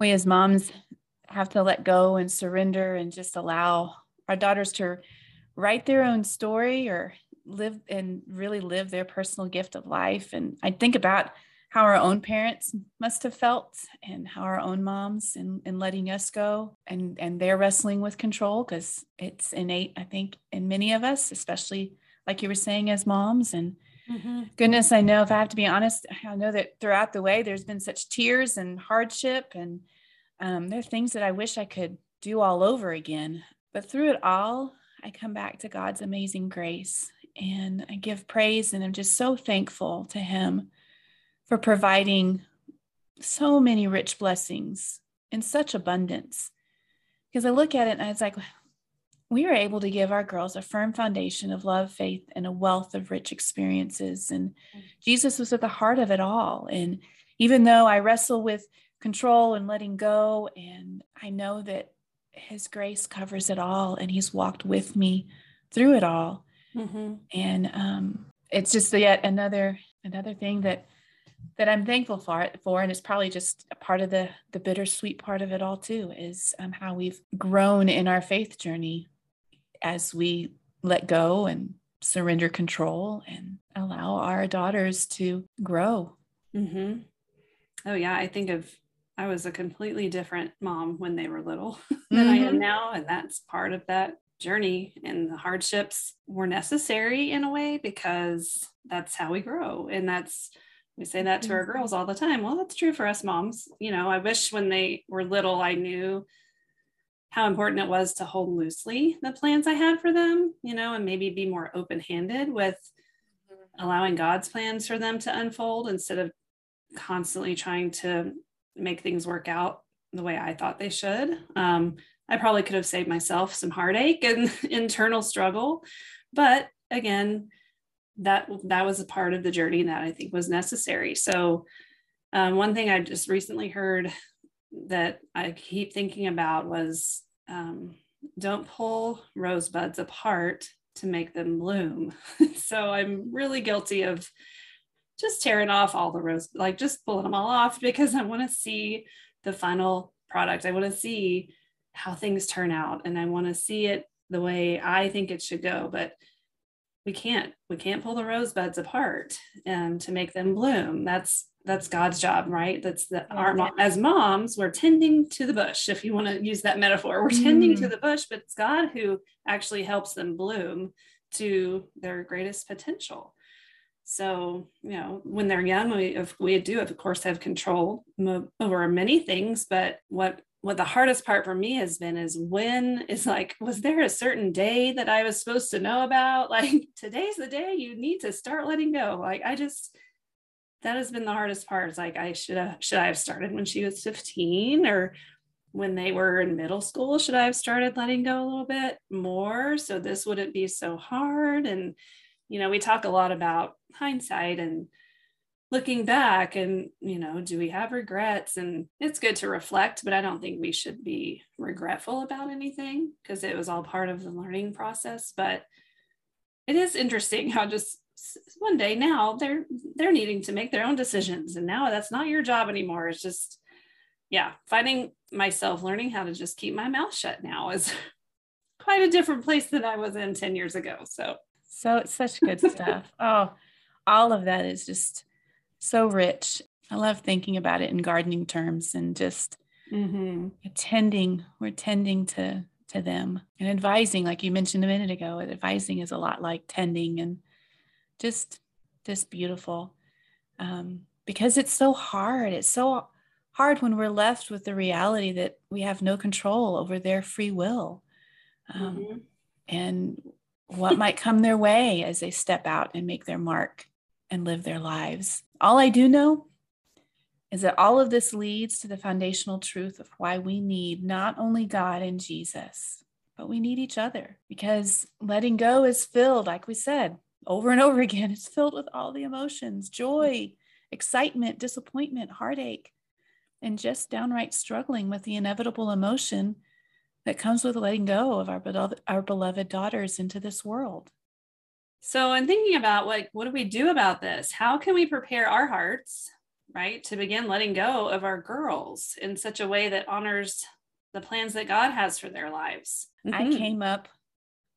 we 0.00 0.10
as 0.10 0.26
moms 0.26 0.72
have 1.28 1.50
to 1.50 1.62
let 1.62 1.84
go 1.84 2.16
and 2.16 2.32
surrender 2.32 2.96
and 2.96 3.12
just 3.12 3.36
allow 3.36 3.94
our 4.28 4.36
daughters 4.36 4.72
to 4.72 4.98
write 5.54 5.86
their 5.86 6.02
own 6.02 6.24
story 6.24 6.88
or 6.88 7.12
live 7.44 7.78
and 7.88 8.22
really 8.28 8.60
live 8.60 8.90
their 8.90 9.04
personal 9.04 9.48
gift 9.48 9.74
of 9.76 9.86
life. 9.86 10.32
And 10.32 10.56
I 10.62 10.70
think 10.70 10.94
about 10.94 11.30
how 11.68 11.84
our 11.84 11.94
own 11.94 12.20
parents 12.20 12.74
must 12.98 13.22
have 13.22 13.34
felt 13.34 13.76
and 14.02 14.26
how 14.26 14.42
our 14.42 14.58
own 14.58 14.82
moms 14.82 15.36
and, 15.36 15.62
and 15.64 15.78
letting 15.78 16.10
us 16.10 16.30
go 16.30 16.76
and 16.86 17.16
and 17.20 17.40
they're 17.40 17.56
wrestling 17.56 18.00
with 18.00 18.18
control 18.18 18.64
because 18.64 19.04
it's 19.18 19.52
innate 19.52 19.92
i 19.96 20.02
think 20.02 20.36
in 20.50 20.66
many 20.66 20.92
of 20.92 21.04
us 21.04 21.30
especially 21.30 21.94
like 22.26 22.42
you 22.42 22.48
were 22.48 22.56
saying 22.56 22.90
as 22.90 23.06
moms 23.06 23.54
and 23.54 23.76
mm-hmm. 24.10 24.42
goodness 24.56 24.92
i 24.92 25.00
know 25.00 25.22
if 25.22 25.30
i 25.30 25.38
have 25.38 25.48
to 25.48 25.56
be 25.56 25.66
honest 25.66 26.06
i 26.24 26.34
know 26.34 26.52
that 26.52 26.78
throughout 26.80 27.12
the 27.12 27.22
way 27.22 27.42
there's 27.42 27.64
been 27.64 27.80
such 27.80 28.08
tears 28.08 28.56
and 28.56 28.78
hardship 28.78 29.52
and 29.54 29.80
um, 30.40 30.68
there 30.68 30.78
are 30.78 30.82
things 30.82 31.12
that 31.12 31.22
i 31.22 31.30
wish 31.30 31.58
i 31.58 31.64
could 31.64 31.96
do 32.20 32.40
all 32.40 32.62
over 32.62 32.92
again 32.92 33.42
but 33.72 33.88
through 33.88 34.10
it 34.10 34.22
all 34.22 34.74
i 35.02 35.10
come 35.10 35.32
back 35.32 35.58
to 35.58 35.68
god's 35.68 36.02
amazing 36.02 36.48
grace 36.48 37.10
and 37.40 37.86
i 37.88 37.94
give 37.94 38.26
praise 38.26 38.72
and 38.72 38.82
i'm 38.82 38.92
just 38.92 39.16
so 39.16 39.36
thankful 39.36 40.04
to 40.06 40.18
him 40.18 40.68
for 41.46 41.58
providing 41.58 42.42
so 43.20 43.60
many 43.60 43.86
rich 43.86 44.18
blessings 44.18 45.00
in 45.30 45.42
such 45.42 45.74
abundance. 45.74 46.50
Because 47.30 47.44
I 47.44 47.50
look 47.50 47.74
at 47.74 47.88
it 47.88 47.92
and 47.92 48.02
I 48.02 48.08
was 48.08 48.20
like, 48.20 48.36
we 49.30 49.46
were 49.46 49.52
able 49.52 49.78
to 49.80 49.90
give 49.90 50.10
our 50.10 50.24
girls 50.24 50.56
a 50.56 50.62
firm 50.62 50.92
foundation 50.92 51.52
of 51.52 51.64
love, 51.64 51.92
faith, 51.92 52.28
and 52.34 52.46
a 52.46 52.52
wealth 52.52 52.96
of 52.96 53.12
rich 53.12 53.30
experiences. 53.30 54.32
And 54.32 54.54
Jesus 55.00 55.38
was 55.38 55.52
at 55.52 55.60
the 55.60 55.68
heart 55.68 56.00
of 56.00 56.10
it 56.10 56.18
all. 56.18 56.68
And 56.70 56.98
even 57.38 57.62
though 57.62 57.86
I 57.86 58.00
wrestle 58.00 58.42
with 58.42 58.66
control 59.00 59.54
and 59.54 59.68
letting 59.68 59.96
go, 59.96 60.50
and 60.56 61.02
I 61.22 61.30
know 61.30 61.62
that 61.62 61.92
His 62.32 62.66
grace 62.66 63.06
covers 63.06 63.50
it 63.50 63.58
all, 63.58 63.94
and 63.94 64.10
He's 64.10 64.34
walked 64.34 64.64
with 64.64 64.96
me 64.96 65.28
through 65.70 65.94
it 65.94 66.04
all. 66.04 66.44
Mm-hmm. 66.74 67.14
And 67.32 67.70
um, 67.72 68.26
it's 68.50 68.72
just 68.72 68.92
yet 68.92 69.24
another 69.24 69.78
another 70.02 70.34
thing 70.34 70.62
that 70.62 70.86
that 71.56 71.68
I'm 71.68 71.86
thankful 71.86 72.18
for 72.18 72.42
it 72.42 72.60
for, 72.64 72.82
and 72.82 72.90
it's 72.90 73.00
probably 73.00 73.30
just 73.30 73.64
a 73.70 73.76
part 73.76 74.00
of 74.00 74.10
the 74.10 74.28
the 74.50 74.60
bittersweet 74.60 75.22
part 75.22 75.40
of 75.40 75.52
it 75.52 75.62
all 75.62 75.76
too, 75.76 76.12
is 76.18 76.52
um, 76.58 76.72
how 76.72 76.94
we've 76.94 77.20
grown 77.38 77.88
in 77.88 78.08
our 78.08 78.20
faith 78.20 78.58
journey 78.58 79.08
as 79.82 80.14
we 80.14 80.54
let 80.82 81.06
go 81.06 81.46
and 81.46 81.74
surrender 82.02 82.48
control 82.48 83.22
and 83.26 83.58
allow 83.76 84.16
our 84.16 84.46
daughters 84.46 85.06
to 85.06 85.44
grow. 85.62 86.16
Mm-hmm. 86.54 87.00
Oh 87.86 87.94
yeah, 87.94 88.14
I 88.14 88.26
think 88.26 88.50
of 88.50 88.68
I 89.16 89.26
was 89.26 89.44
a 89.44 89.52
completely 89.52 90.08
different 90.08 90.52
mom 90.60 90.98
when 90.98 91.14
they 91.14 91.28
were 91.28 91.42
little 91.42 91.78
than 92.10 92.26
mm-hmm. 92.26 92.30
I 92.30 92.36
am 92.36 92.44
mm-hmm. 92.52 92.58
now, 92.58 92.92
and 92.92 93.06
that's 93.06 93.40
part 93.40 93.72
of 93.72 93.82
that 93.86 94.14
journey. 94.38 94.94
And 95.04 95.30
the 95.30 95.36
hardships 95.36 96.14
were 96.26 96.46
necessary 96.46 97.30
in 97.30 97.44
a 97.44 97.50
way 97.50 97.78
because 97.82 98.66
that's 98.88 99.14
how 99.14 99.30
we 99.30 99.40
grow, 99.40 99.88
and 99.90 100.08
that's 100.08 100.50
we 100.96 101.04
say 101.04 101.22
that 101.22 101.42
to 101.42 101.52
our 101.52 101.62
mm-hmm. 101.62 101.72
girls 101.72 101.92
all 101.92 102.06
the 102.06 102.14
time. 102.14 102.42
Well, 102.42 102.56
that's 102.56 102.74
true 102.74 102.92
for 102.92 103.06
us 103.06 103.24
moms. 103.24 103.68
You 103.78 103.92
know, 103.92 104.10
I 104.10 104.18
wish 104.18 104.52
when 104.52 104.68
they 104.68 105.04
were 105.08 105.24
little, 105.24 105.60
I 105.60 105.74
knew 105.74 106.26
how 107.30 107.46
important 107.46 107.80
it 107.80 107.88
was 107.88 108.14
to 108.14 108.24
hold 108.24 108.50
loosely 108.50 109.16
the 109.22 109.32
plans 109.32 109.66
I 109.66 109.74
had 109.74 110.00
for 110.00 110.12
them, 110.12 110.52
you 110.62 110.74
know, 110.74 110.94
and 110.94 111.04
maybe 111.04 111.30
be 111.30 111.48
more 111.48 111.70
open 111.74 112.00
handed 112.00 112.52
with 112.52 112.78
mm-hmm. 113.50 113.84
allowing 113.84 114.16
God's 114.16 114.48
plans 114.48 114.86
for 114.86 114.98
them 114.98 115.18
to 115.20 115.38
unfold 115.38 115.88
instead 115.88 116.18
of 116.18 116.32
constantly 116.96 117.54
trying 117.54 117.92
to 117.92 118.32
make 118.76 119.00
things 119.00 119.26
work 119.26 119.46
out 119.46 119.82
the 120.12 120.24
way 120.24 120.36
I 120.36 120.54
thought 120.54 120.80
they 120.80 120.88
should. 120.88 121.38
Um, 121.54 121.96
I 122.28 122.36
probably 122.36 122.62
could 122.62 122.74
have 122.74 122.86
saved 122.86 123.08
myself 123.08 123.54
some 123.54 123.70
heartache 123.70 124.24
and 124.24 124.50
internal 124.70 125.22
struggle, 125.22 125.84
but 126.32 126.68
again, 126.90 127.48
that 128.18 128.50
that 128.64 128.84
was 128.84 129.00
a 129.00 129.06
part 129.06 129.34
of 129.34 129.42
the 129.42 129.50
journey 129.50 129.84
that 129.84 130.02
I 130.02 130.10
think 130.10 130.32
was 130.32 130.48
necessary. 130.48 131.14
So, 131.14 131.64
um, 132.32 132.56
one 132.56 132.74
thing 132.74 132.90
I 132.90 133.00
just 133.00 133.28
recently 133.28 133.68
heard 133.68 134.12
that 134.88 135.20
I 135.34 135.52
keep 135.52 135.92
thinking 135.92 136.26
about 136.26 136.66
was 136.66 137.22
um, 137.48 137.94
don't 138.38 138.66
pull 138.66 139.22
rosebuds 139.34 139.98
apart 139.98 140.68
to 140.96 141.06
make 141.06 141.34
them 141.34 141.58
bloom. 141.58 142.12
so 142.56 142.90
I'm 142.90 143.32
really 143.32 143.60
guilty 143.60 144.02
of 144.02 144.28
just 145.18 145.42
tearing 145.42 145.70
off 145.70 145.94
all 145.94 146.12
the 146.12 146.20
rose, 146.20 146.48
like 146.54 146.78
just 146.78 147.04
pulling 147.04 147.24
them 147.24 147.34
all 147.34 147.48
off 147.48 147.80
because 147.80 148.14
I 148.14 148.22
want 148.22 148.48
to 148.48 148.54
see 148.54 149.04
the 149.44 149.52
final 149.52 150.12
product. 150.28 150.64
I 150.64 150.72
want 150.72 150.86
to 150.86 150.92
see 150.92 151.50
how 151.92 152.14
things 152.14 152.46
turn 152.46 152.70
out 152.70 153.02
and 153.04 153.18
I 153.18 153.26
want 153.26 153.46
to 153.46 153.54
see 153.54 153.86
it 153.86 154.04
the 154.30 154.40
way 154.40 154.80
I 154.80 155.08
think 155.08 155.30
it 155.30 155.42
should 155.42 155.62
go. 155.62 155.88
But 155.90 156.12
we 157.04 157.12
can't 157.12 157.52
we 157.68 157.76
can't 157.76 158.02
pull 158.02 158.14
the 158.14 158.24
rosebuds 158.24 158.78
apart 158.78 159.36
um, 159.66 159.98
to 159.98 160.12
make 160.12 160.32
them 160.32 160.54
bloom 160.54 161.04
that's 161.04 161.46
that's 161.64 161.88
god's 161.88 162.18
job 162.18 162.46
right? 162.48 162.82
That's 162.82 163.06
the 163.06 163.30
our 163.32 163.70
as 163.78 163.96
moms 163.96 164.56
we're 164.56 164.70
tending 164.70 165.28
to 165.30 165.46
the 165.46 165.52
bush 165.52 165.88
if 165.88 166.04
you 166.04 166.14
want 166.14 166.26
to 166.26 166.44
use 166.44 166.62
that 166.62 166.78
metaphor. 166.78 167.22
We're 167.22 167.30
tending 167.30 167.74
mm. 167.74 167.80
to 167.80 167.88
the 167.88 167.98
bush 167.98 168.26
but 168.28 168.40
it's 168.40 168.54
god 168.54 168.90
who 168.92 169.20
actually 169.46 169.82
helps 169.82 170.14
them 170.14 170.36
bloom 170.36 170.92
to 171.34 171.84
their 172.00 172.24
greatest 172.24 172.66
potential. 172.66 173.34
So 174.04 174.68
you 174.82 174.92
know 174.92 175.20
when 175.24 175.48
they're 175.48 175.60
young 175.60 175.90
we, 175.90 176.16
if 176.16 176.34
we 176.40 176.58
do 176.58 176.80
of 176.80 176.96
course 176.96 177.22
have 177.24 177.40
control 177.40 178.04
over 178.58 178.88
many 178.88 179.20
things 179.20 179.66
but 179.68 179.98
what 180.08 180.40
what 180.62 180.76
the 180.76 180.84
hardest 180.84 181.24
part 181.24 181.44
for 181.44 181.54
me 181.54 181.76
has 181.76 181.96
been 181.96 182.16
is 182.16 182.36
when 182.38 183.04
is 183.08 183.24
like 183.26 183.56
was 183.60 183.80
there 183.80 184.00
a 184.00 184.10
certain 184.10 184.52
day 184.52 184.92
that 184.92 185.08
i 185.08 185.22
was 185.22 185.38
supposed 185.38 185.70
to 185.70 185.80
know 185.80 186.04
about? 186.04 186.50
Like 186.60 186.88
today's 186.96 187.36
the 187.36 187.46
day 187.46 187.74
you 187.78 187.96
need 187.96 188.18
to 188.20 188.32
start 188.32 188.66
letting 188.66 188.92
go. 188.92 189.18
Like 189.20 189.42
i 189.44 189.54
just 189.54 189.96
that 190.82 190.96
has 190.96 191.10
been 191.10 191.24
the 191.24 191.32
hardest 191.32 191.66
part 191.66 191.88
it's 191.88 191.98
like 191.98 192.16
i 192.16 192.32
should 192.32 192.56
have 192.56 192.76
should 192.80 192.98
i 192.98 193.06
have 193.06 193.18
started 193.18 193.52
when 193.52 193.64
she 193.64 193.84
was 193.84 194.02
15 194.02 194.86
or 194.86 195.14
when 195.72 195.94
they 195.94 196.10
were 196.10 196.40
in 196.40 196.56
middle 196.56 196.80
school 196.80 197.18
should 197.18 197.34
i 197.34 197.44
have 197.44 197.56
started 197.56 197.96
letting 197.96 198.22
go 198.22 198.42
a 198.42 198.44
little 198.44 198.64
bit 198.64 198.98
more. 199.10 199.76
So 199.78 199.98
this 199.98 200.24
wouldn't 200.24 200.54
be 200.54 200.66
so 200.68 200.96
hard. 200.96 201.66
And 201.66 201.94
you 202.48 202.58
know 202.58 202.70
we 202.70 202.78
talk 202.78 203.04
a 203.04 203.08
lot 203.08 203.32
about 203.32 203.74
hindsight 203.94 204.58
and 204.58 204.86
looking 205.70 206.04
back 206.04 206.56
and 206.56 206.90
you 207.00 207.18
know 207.18 207.40
do 207.40 207.58
we 207.58 207.68
have 207.70 207.92
regrets? 207.92 208.56
And 208.56 208.86
it's 208.98 209.20
good 209.20 209.36
to 209.36 209.48
reflect 209.48 210.04
but 210.04 210.12
i 210.12 210.20
don't 210.20 210.40
think 210.40 210.60
we 210.60 210.72
should 210.72 211.04
be 211.04 211.42
regretful 211.58 212.22
about 212.22 212.50
anything 212.50 213.12
because 213.22 213.44
it 213.44 213.56
was 213.56 213.68
all 213.68 213.82
part 213.82 214.08
of 214.08 214.22
the 214.22 214.30
learning 214.30 214.74
process. 214.74 215.32
But 215.36 215.64
it 216.66 216.76
is 216.76 216.94
interesting 216.94 217.50
how 217.50 217.66
just 217.66 217.99
one 218.58 218.76
day 218.76 218.94
now 218.94 219.34
they're 219.34 219.64
they're 219.96 220.12
needing 220.12 220.42
to 220.42 220.52
make 220.52 220.70
their 220.70 220.84
own 220.84 220.94
decisions 220.94 221.56
and 221.56 221.66
now 221.66 221.90
that's 221.90 222.12
not 222.12 222.26
your 222.26 222.42
job 222.42 222.68
anymore 222.68 223.08
it's 223.08 223.22
just 223.22 223.58
yeah 224.28 224.52
finding 224.66 225.12
myself 225.32 225.82
learning 225.82 226.10
how 226.10 226.24
to 226.24 226.34
just 226.34 226.56
keep 226.56 226.74
my 226.74 226.88
mouth 226.88 227.14
shut 227.14 227.42
now 227.42 227.70
is 227.70 227.92
quite 228.82 229.02
a 229.02 229.10
different 229.10 229.44
place 229.44 229.66
than 229.66 229.84
i 229.84 229.96
was 229.96 230.16
in 230.16 230.34
10 230.34 230.56
years 230.56 230.74
ago 230.74 230.98
so 231.04 231.36
so 231.68 231.98
it's 231.98 232.14
such 232.14 232.40
good 232.40 232.60
stuff 232.60 233.10
oh 233.20 233.50
all 234.06 234.32
of 234.32 234.44
that 234.44 234.64
is 234.64 234.84
just 234.84 235.24
so 235.78 236.06
rich. 236.06 236.62
I 236.90 236.96
love 236.96 237.20
thinking 237.20 237.56
about 237.56 237.80
it 237.80 237.90
in 237.90 237.98
gardening 237.98 238.46
terms 238.46 238.94
and 238.94 239.16
just 239.16 239.56
mm-hmm. 239.92 240.48
attending. 240.64 241.44
We're 241.58 241.70
tending 241.70 242.26
to 242.26 242.64
to 242.88 243.00
them 243.00 243.40
and 243.60 243.68
advising, 243.68 244.24
like 244.24 244.42
you 244.42 244.50
mentioned 244.50 244.82
a 244.84 244.88
minute 244.88 245.10
ago. 245.10 245.40
Advising 245.40 246.00
is 246.00 246.10
a 246.10 246.18
lot 246.18 246.42
like 246.42 246.64
tending 246.66 247.20
and 247.20 247.38
just 248.20 248.60
just 249.04 249.30
beautiful 249.30 249.94
um, 250.58 251.00
because 251.24 251.56
it's 251.56 251.72
so 251.72 251.92
hard. 251.92 252.52
It's 252.52 252.68
so 252.68 253.08
hard 253.52 253.82
when 253.82 253.96
we're 253.96 254.10
left 254.10 254.50
with 254.50 254.64
the 254.64 254.74
reality 254.74 255.32
that 255.32 255.58
we 255.70 255.80
have 255.82 256.02
no 256.02 256.16
control 256.16 256.76
over 256.76 256.98
their 256.98 257.22
free 257.22 257.50
will 257.50 258.02
um, 258.72 258.96
mm-hmm. 258.96 259.16
and 259.68 260.22
what 260.68 260.98
might 260.98 261.16
come 261.16 261.40
their 261.40 261.56
way 261.56 262.04
as 262.04 262.20
they 262.20 262.30
step 262.30 262.66
out 262.66 262.90
and 262.94 263.06
make 263.06 263.24
their 263.24 263.38
mark 263.38 263.86
and 264.30 264.44
live 264.44 264.62
their 264.62 264.78
lives. 264.78 265.42
All 265.60 265.78
I 265.78 265.88
do 265.88 266.08
know 266.08 266.46
is 267.50 267.62
that 267.62 267.78
all 267.78 267.98
of 267.98 268.10
this 268.10 268.32
leads 268.32 268.78
to 268.78 268.88
the 268.88 268.96
foundational 268.96 269.58
truth 269.58 269.98
of 269.98 270.08
why 270.18 270.38
we 270.38 270.60
need 270.60 271.02
not 271.02 271.36
only 271.38 271.66
God 271.66 272.02
and 272.02 272.20
Jesus, 272.20 273.02
but 273.36 273.48
we 273.48 273.58
need 273.58 273.78
each 273.80 273.98
other 273.98 274.38
because 274.48 275.06
letting 275.20 275.56
go 275.56 275.84
is 275.84 276.04
filled, 276.04 276.46
like 276.46 276.68
we 276.68 276.74
said 276.74 277.16
over 277.46 277.70
and 277.70 277.80
over 277.80 278.00
again, 278.00 278.30
it's 278.30 278.48
filled 278.48 278.74
with 278.74 278.88
all 278.92 279.12
the 279.12 279.22
emotions 279.22 279.88
joy, 279.88 280.52
excitement, 280.92 281.58
disappointment, 281.58 282.30
heartache, 282.30 282.92
and 283.62 283.78
just 283.78 284.10
downright 284.10 284.54
struggling 284.54 285.08
with 285.08 285.22
the 285.22 285.36
inevitable 285.36 285.90
emotion 285.90 286.56
that 287.26 287.38
comes 287.38 287.64
with 287.64 287.76
letting 287.76 288.04
go 288.04 288.40
of 288.40 288.48
our 288.48 288.60
beloved, 288.60 289.00
our 289.06 289.22
beloved 289.22 289.68
daughters 289.68 290.18
into 290.18 290.40
this 290.40 290.64
world. 290.64 291.10
So 292.00 292.32
I'm 292.32 292.46
thinking 292.46 292.76
about 292.76 293.06
like, 293.06 293.28
what 293.32 293.44
do 293.44 293.50
we 293.50 293.64
do 293.64 293.90
about 293.90 294.22
this? 294.22 294.52
How 294.52 294.78
can 294.78 294.94
we 294.94 295.06
prepare 295.06 295.46
our 295.46 295.66
hearts, 295.66 296.30
right, 296.74 297.04
to 297.04 297.16
begin 297.16 297.46
letting 297.46 297.74
go 297.74 298.08
of 298.08 298.24
our 298.24 298.40
girls 298.40 299.16
in 299.20 299.36
such 299.36 299.60
a 299.60 299.68
way 299.68 299.90
that 299.90 300.08
honors 300.08 300.64
the 301.12 301.20
plans 301.20 301.52
that 301.52 301.68
God 301.68 301.90
has 301.90 302.18
for 302.18 302.30
their 302.30 302.50
lives? 302.50 303.08
Mm-hmm. 303.26 303.34
I 303.34 303.56
came 303.56 303.82
up 303.82 304.08